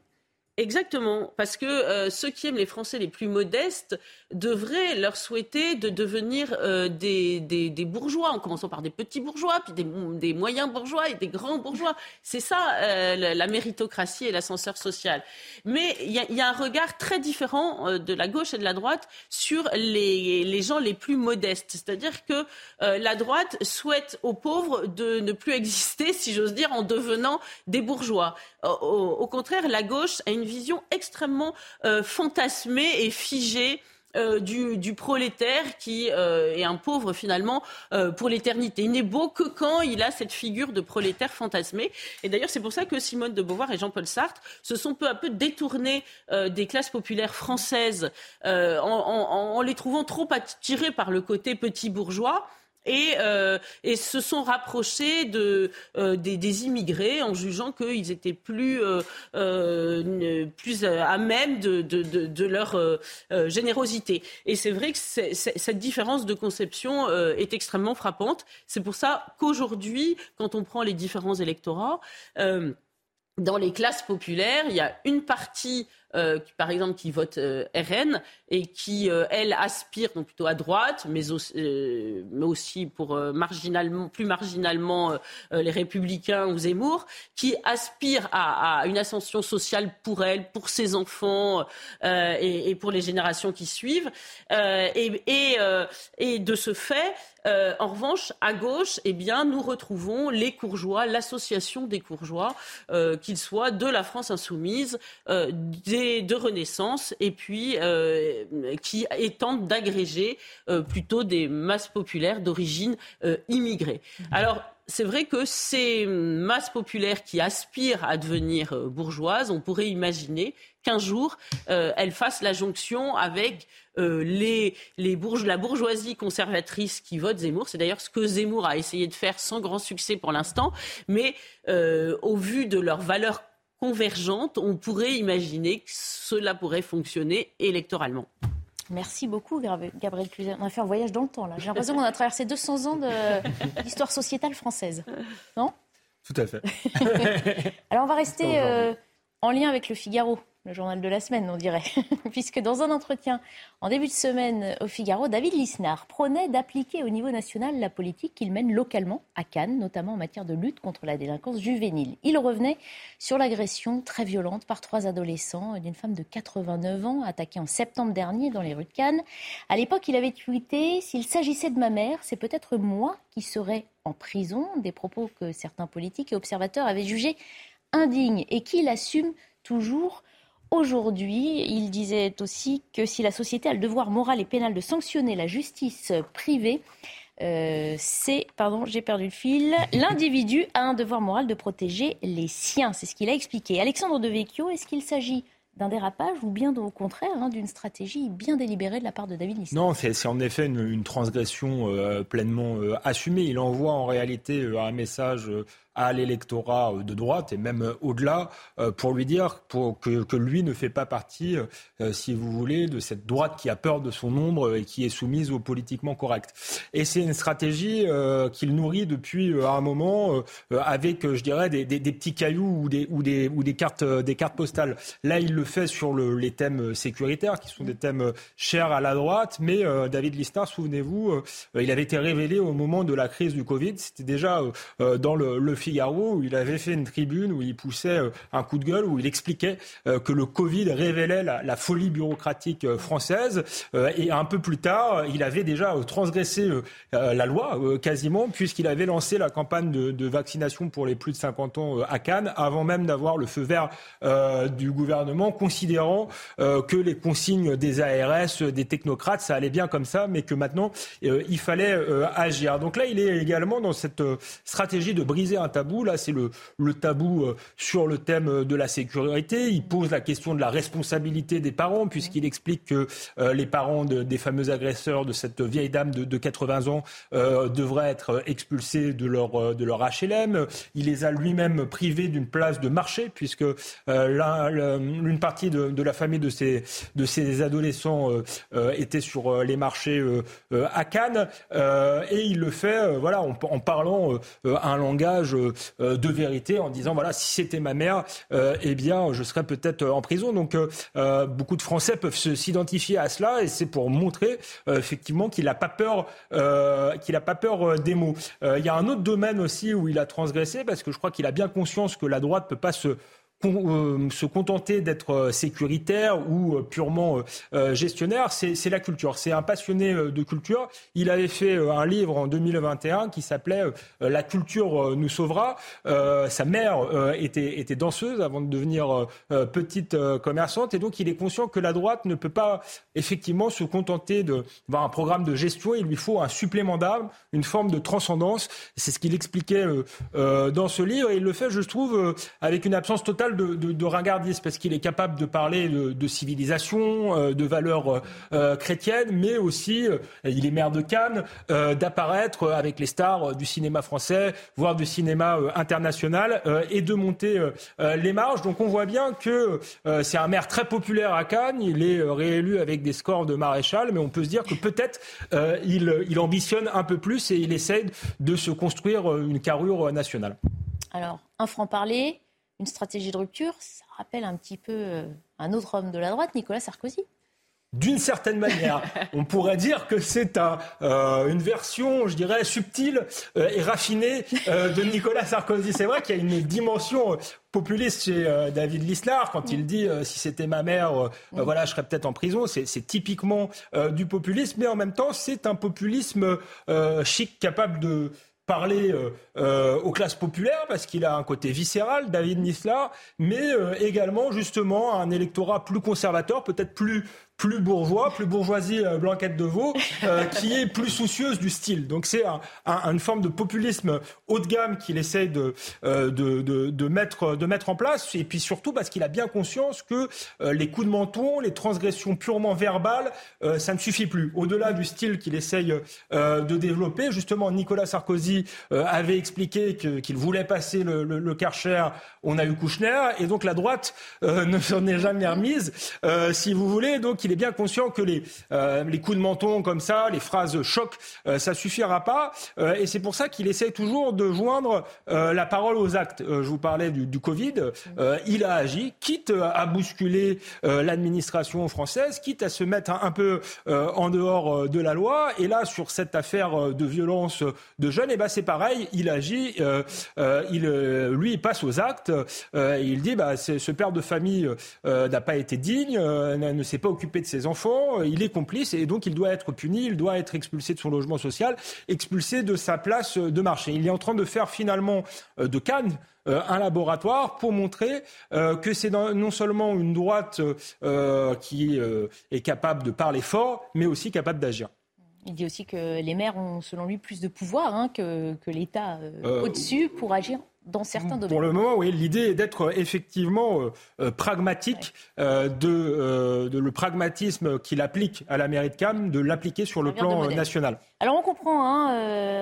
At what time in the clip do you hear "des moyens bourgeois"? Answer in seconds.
9.73-11.11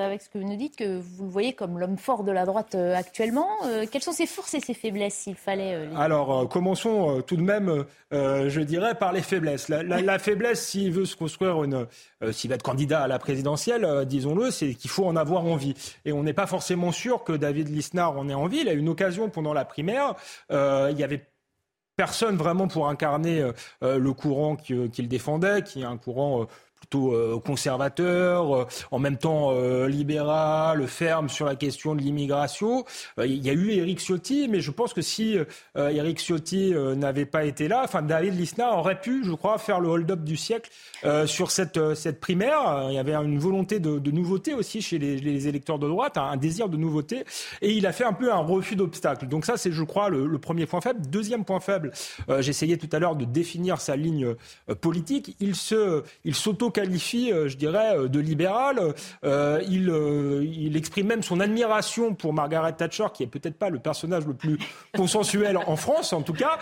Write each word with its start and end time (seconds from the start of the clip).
avec 0.05 0.23
ce 0.23 0.29
que 0.29 0.39
vous 0.39 0.49
nous 0.49 0.57
dites, 0.57 0.77
que 0.77 0.99
vous 0.99 1.25
le 1.25 1.31
voyez 1.31 1.53
comme 1.53 1.79
l'homme 1.79 1.99
fort 1.99 2.25
de 2.25 2.33
la 2.33 2.45
droite 2.45 2.75
actuellement. 2.75 3.49
quelles 3.91 4.03
sont 4.03 4.13
ses 4.13 4.27
forces 4.27 4.55
et 4.55 4.61
ses 4.61 4.75
faiblesses, 4.75 5.15
s'il 5.15 5.35
fallait 5.35 5.89
Alors, 5.97 6.49
commençons 6.49 7.23
tout 7.27 7.37
de 7.37 7.43
même, 7.43 7.85
je 8.13 8.61
dirais, 8.61 8.95
par 8.95 9.13
les 9.13 9.23
faiblesses. 9.23 9.69
La, 9.69 9.83
la 9.83 10.19
faiblesse, 10.19 10.67
s'il 10.67 10.93
veut 10.93 11.05
se 11.05 11.17
construire 11.17 11.63
une, 11.65 11.87
s'il 12.33 12.51
va 12.51 12.57
être 12.57 12.63
candidat 12.63 13.03
à 13.03 13.09
la 13.09 13.19
présidentielle, 13.19 14.05
disons-le, 14.07 14.51
c'est 14.51 14.75
qu'il 14.75 14.91
faut 14.91 15.07
en 15.07 15.17
avoir 15.17 15.45
envie. 15.45 15.75
Et 16.05 16.13
on 16.13 16.23
n'est 16.23 16.33
pas 16.33 16.47
forcément 16.47 16.93
sûr 16.93 17.25
que 17.25 17.33
David 17.33 17.69
Lisnard 17.69 18.16
en 18.19 18.29
ait 18.29 18.35
envie. 18.35 18.59
Il 18.59 18.69
a 18.69 18.73
eu 18.73 18.79
une 18.79 18.89
occasion 18.89 19.29
pendant 19.31 19.53
la 19.53 19.65
primaire. 19.65 20.15
Euh, 20.51 20.89
il 20.93 20.99
y 20.99 21.05
avait 21.05 21.29
personne 21.97 22.37
vraiment 22.37 22.69
pour 22.69 22.89
incarner 22.89 23.53
euh, 23.83 23.99
le 23.99 24.13
courant 24.13 24.57
qu'il 24.57 25.09
défendait, 25.09 25.63
qui 25.63 25.81
est 25.81 25.87
un 25.87 25.97
courant 25.97 26.43
euh, 26.43 26.47
plutôt 26.77 27.13
euh, 27.13 27.41
conservateur, 27.41 28.55
euh, 28.55 28.67
en 28.91 28.99
même 28.99 29.17
temps 29.17 29.51
euh, 29.53 29.89
libéral, 29.89 30.87
ferme 30.87 31.29
sur 31.29 31.47
la 31.47 31.57
question 31.57 31.95
de 31.95 32.01
l'immigration. 32.01 32.85
Il 33.19 33.45
y 33.45 33.51
a 33.51 33.53
eu 33.53 33.71
Éric 33.71 34.01
Ciotti, 34.01 34.49
mais 34.49 34.61
je 34.61 34.71
pense 34.71 34.93
que 34.93 35.03
si 35.03 35.39
Éric 35.77 36.19
Ciotti 36.19 36.73
n'avait 36.97 37.27
pas 37.27 37.45
été 37.45 37.69
là, 37.69 37.83
enfin 37.85 38.03
David 38.03 38.39
Lisnard 38.39 38.79
aurait 38.79 39.01
pu, 39.01 39.25
je 39.25 39.33
crois, 39.33 39.59
faire 39.59 39.81
le 39.81 39.89
hold-up 39.89 40.23
du 40.23 40.37
siècle 40.37 40.71
sur 41.27 41.51
cette, 41.51 41.95
cette 41.95 42.21
primaire. 42.21 42.87
Il 42.89 42.95
y 42.95 42.99
avait 42.99 43.15
une 43.15 43.39
volonté 43.39 43.81
de, 43.81 44.11
nouveauté 44.11 44.55
aussi 44.55 44.83
chez 44.83 44.99
les, 44.99 45.49
électeurs 45.49 45.79
de 45.79 45.89
droite, 45.89 46.17
un, 46.17 46.37
désir 46.37 46.69
de 46.69 46.77
nouveauté, 46.77 47.25
et 47.63 47.73
il 47.73 47.87
a 47.87 47.93
fait 47.93 48.05
un 48.05 48.13
peu 48.13 48.33
un 48.33 48.39
refus 48.39 48.77
d'obstacle. 48.77 49.27
Donc 49.27 49.45
ça, 49.45 49.57
c'est, 49.57 49.73
je 49.73 49.83
crois, 49.83 50.09
le, 50.09 50.27
le, 50.27 50.39
premier 50.39 50.67
point 50.67 50.81
faible. 50.81 51.01
Deuxième 51.09 51.45
point 51.45 51.61
faible, 51.61 51.93
j'essayais 52.41 52.77
tout 52.77 52.89
à 52.93 52.99
l'heure 52.99 53.17
de 53.17 53.25
définir 53.25 53.81
sa 53.81 53.97
ligne 53.97 54.35
politique. 54.81 55.37
Il 55.41 55.55
s'auto 55.57 56.66
qualifie, 56.71 57.33
euh, 57.33 57.49
je 57.49 57.57
dirais, 57.57 57.97
euh, 57.97 58.09
de 58.09 58.21
libéral. 58.21 58.95
Euh, 59.25 59.61
il, 59.69 60.77
exprime 60.77 61.07
même 61.07 61.23
son 61.23 61.41
admiration 61.41 62.15
pour 62.15 62.35
Margaret 62.35 62.73
Thatcher, 62.73 63.07
qui 63.15 63.23
est 63.23 63.27
peut-être 63.27 63.57
pas 63.57 63.71
le 63.71 63.79
personnage 63.79 64.27
le 64.27 64.35
plus 64.35 64.59
consensuel 64.95 65.57
en 65.57 65.77
France, 65.77 66.13
en 66.13 66.23
tout 66.23 66.35
cas. 66.35 66.59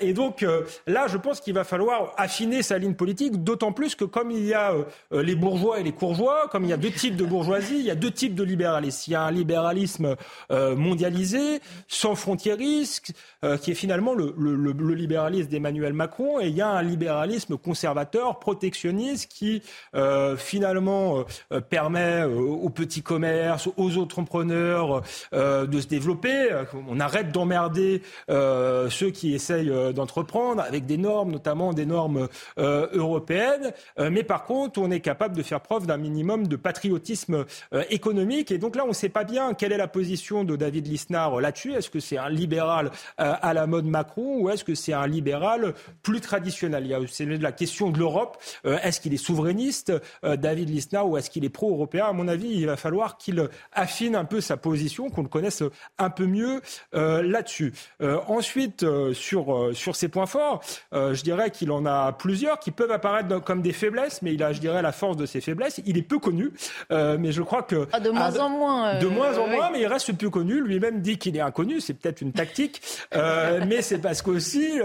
et 0.00 0.12
donc 0.12 0.44
là, 0.86 1.06
je 1.08 1.16
pense 1.16 1.40
qu'il 1.40 1.54
va 1.54 1.64
falloir 1.64 2.12
affiner 2.16 2.62
sa 2.62 2.76
ligne 2.76 2.94
politique, 2.94 3.42
d'autant 3.42 3.72
plus 3.72 3.94
que 3.94 4.04
comme 4.04 4.30
il 4.30 4.44
y 4.44 4.52
a 4.52 4.72
les 5.10 5.34
bourgeois 5.34 5.80
et 5.80 5.82
les 5.82 5.92
courgeois, 5.92 6.48
comme 6.50 6.64
il 6.64 6.70
y 6.70 6.72
a 6.72 6.76
deux 6.76 6.90
types 6.90 7.16
de 7.16 7.24
bourgeoisie, 7.24 7.78
il 7.78 7.84
y 7.84 7.90
a 7.90 7.94
deux 7.94 8.10
types 8.10 8.34
de 8.34 8.42
libéralisme. 8.42 9.04
Il 9.06 9.12
y 9.12 9.16
a 9.16 9.22
un 9.22 9.30
libéralisme 9.30 10.16
mondialisé, 10.50 11.60
sans 11.88 12.14
frontiérisme, 12.14 13.14
qui 13.62 13.70
est 13.70 13.74
finalement 13.74 14.14
le, 14.14 14.34
le, 14.36 14.54
le 14.54 14.94
libéralisme 14.94 15.48
d'Emmanuel 15.48 15.94
Macron, 15.94 16.40
et 16.40 16.48
il 16.48 16.56
y 16.56 16.62
a 16.62 16.68
un 16.68 16.82
libéralisme 16.82 17.56
conservateur, 17.56 18.38
protectionniste, 18.38 18.74
qui 19.12 19.62
euh, 19.94 20.36
finalement 20.36 21.24
euh, 21.52 21.60
permet 21.60 22.22
euh, 22.22 22.38
aux 22.38 22.70
petits 22.70 23.02
commerces, 23.02 23.68
aux 23.76 23.98
entrepreneurs 23.98 25.02
de 25.32 25.80
se 25.80 25.86
développer. 25.86 26.48
On 26.88 27.00
arrête 27.00 27.32
d'emmerder 27.32 28.02
ceux 28.28 29.10
qui 29.12 29.34
essayent 29.34 29.72
d'entreprendre 29.92 30.62
avec 30.62 30.86
des 30.86 30.96
normes, 30.96 31.30
notamment 31.32 31.72
des 31.72 31.86
normes 31.86 32.28
européennes. 32.56 33.72
mais 33.98 34.22
par 34.22 34.44
contre, 34.44 34.80
on 34.80 34.90
est 34.90 35.00
capable 35.00 35.36
de 35.36 35.42
faire 35.42 35.60
preuve 35.60 35.86
d'un 35.86 35.96
minimum 35.96 36.46
de 36.46 36.56
patriotisme 36.56 37.44
économique. 37.90 38.50
Et 38.50 38.58
donc 38.58 38.76
là, 38.76 38.84
on 38.84 38.88
ne 38.88 38.92
sait 38.92 39.08
pas 39.08 39.24
bien 39.24 39.54
quelle 39.54 39.72
est 39.72 39.78
la 39.78 39.88
position 39.88 40.44
de 40.44 40.56
David 40.56 40.86
Lisnard 40.86 41.40
là-dessus. 41.40 41.72
Est-ce 41.72 41.90
que 41.90 42.00
c'est 42.00 42.18
un 42.18 42.30
libéral 42.30 42.90
à 43.18 43.54
la 43.54 43.66
mode 43.66 43.86
Macron 43.86 44.38
ou 44.40 44.50
est-ce 44.50 44.64
que 44.64 44.74
c'est 44.74 44.94
un 44.94 45.06
libéral 45.06 45.74
plus 46.02 46.20
traditionnel? 46.20 46.84
Il 46.84 46.90
y 46.90 46.94
a 46.94 47.00
c'est 47.06 47.26
la 47.26 47.52
question 47.52 47.90
de 47.90 47.98
l'Europe. 47.98 48.42
Qu'il 49.00 49.14
est 49.14 49.18
souverainiste, 49.18 49.92
euh, 50.24 50.36
David 50.36 50.70
Lisnard, 50.70 51.08
ou 51.08 51.16
est-ce 51.16 51.30
qu'il 51.30 51.44
est 51.44 51.50
pro-européen? 51.50 52.06
À 52.06 52.12
mon 52.12 52.28
avis, 52.28 52.48
il 52.48 52.66
va 52.66 52.76
falloir 52.76 53.16
qu'il 53.16 53.48
affine 53.72 54.16
un 54.16 54.24
peu 54.24 54.40
sa 54.40 54.56
position, 54.56 55.10
qu'on 55.10 55.22
le 55.22 55.28
connaisse 55.28 55.62
un 55.98 56.10
peu 56.10 56.26
mieux 56.26 56.60
euh, 56.94 57.22
là-dessus. 57.22 57.72
Euh, 58.00 58.18
ensuite, 58.28 58.84
sur, 59.12 59.70
sur 59.72 59.96
ses 59.96 60.08
points 60.08 60.26
forts, 60.26 60.62
je 60.92 61.22
dirais 61.22 61.50
qu'il 61.50 61.70
en 61.70 61.86
a 61.86 62.12
plusieurs 62.12 62.58
qui 62.58 62.70
peuvent 62.70 62.90
apparaître 62.90 63.40
comme 63.42 63.62
des 63.62 63.72
faiblesses, 63.72 64.22
mais 64.22 64.34
il 64.34 64.42
a, 64.42 64.52
je 64.52 64.60
dirais, 64.60 64.82
la 64.82 64.92
force 64.92 65.16
de 65.16 65.26
ses 65.26 65.40
faiblesses. 65.40 65.80
Il 65.86 65.96
est 65.98 66.02
peu 66.02 66.18
connu, 66.18 66.52
mais 66.90 67.32
je 67.32 67.42
crois 67.42 67.62
que... 67.62 67.86
Ah, 67.92 68.00
de 68.00 68.10
moins 68.10 68.36
en 68.38 68.48
moins. 68.48 68.98
de 68.98 69.06
moins 69.06 69.38
en 69.38 69.46
moins, 69.46 69.70
mais 69.70 69.80
il 69.80 69.86
reste 69.86 70.12
peu 70.16 70.30
connu. 70.30 70.60
Lui-même 70.60 71.00
dit 71.00 71.18
qu'il 71.18 71.36
est 71.36 71.40
inconnu, 71.40 71.80
c'est 71.80 71.94
peut-être 71.94 72.20
une 72.20 72.32
tactique, 72.32 72.80
mais 73.14 73.82
c'est 73.82 73.98
parce 73.98 74.22
qu'aussi, 74.22 74.80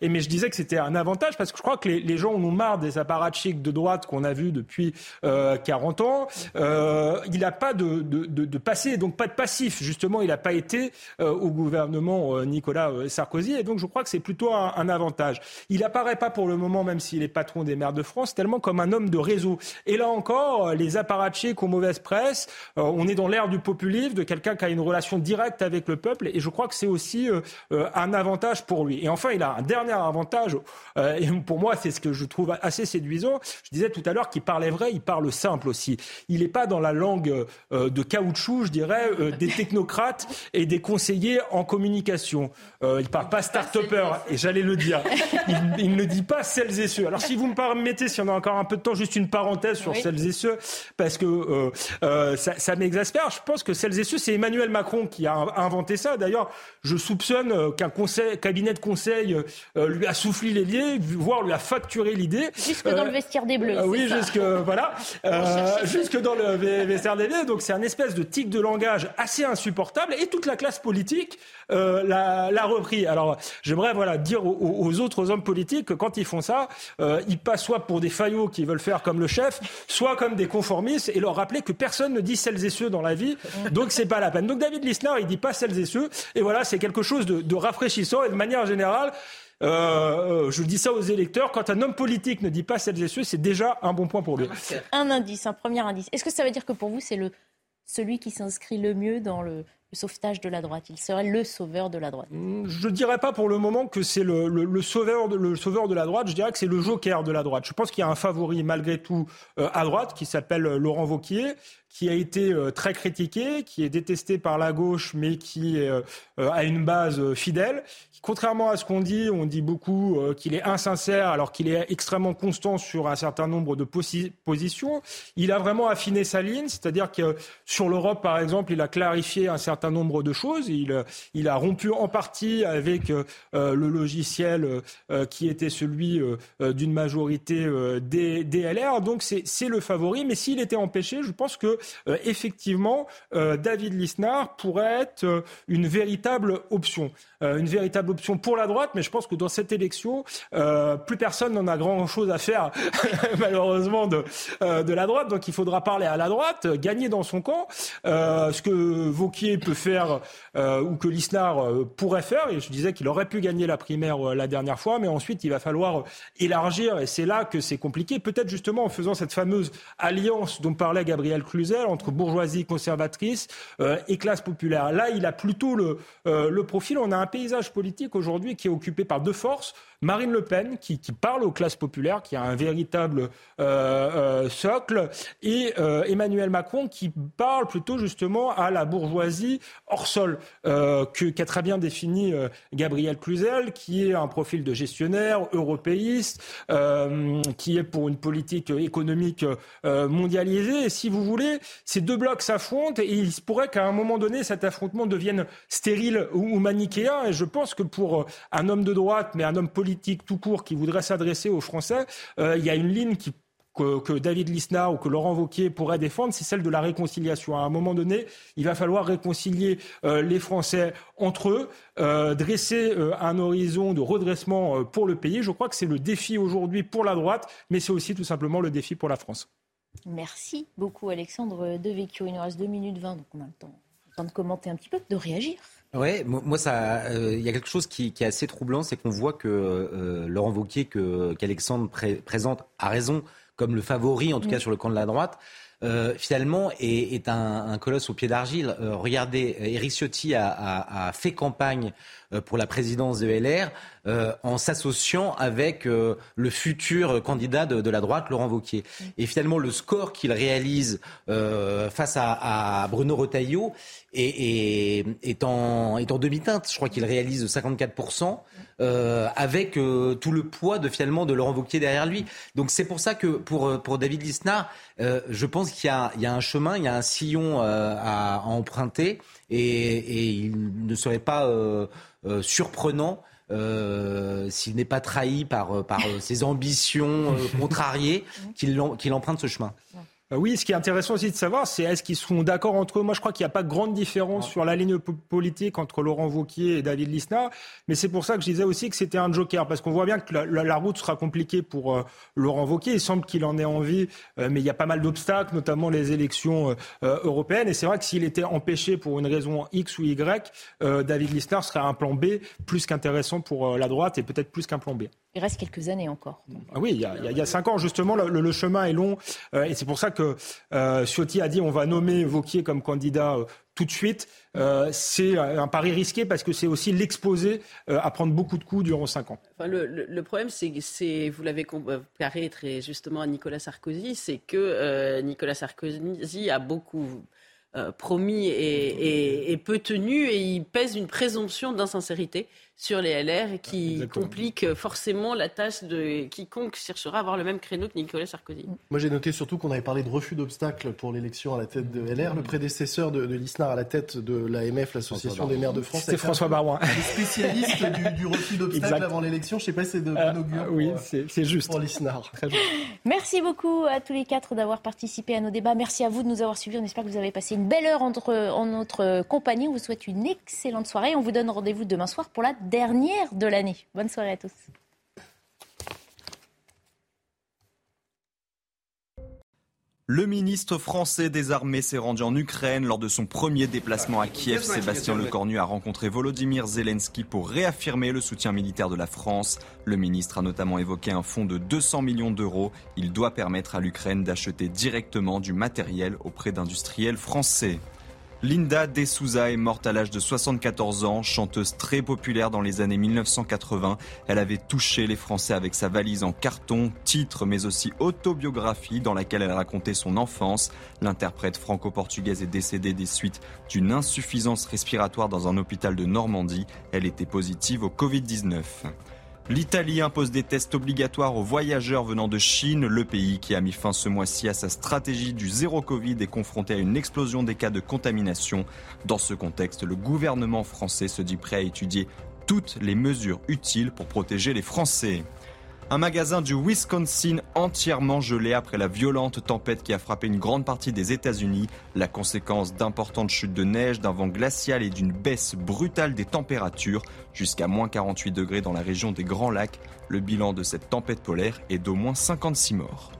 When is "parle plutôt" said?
187.36-187.98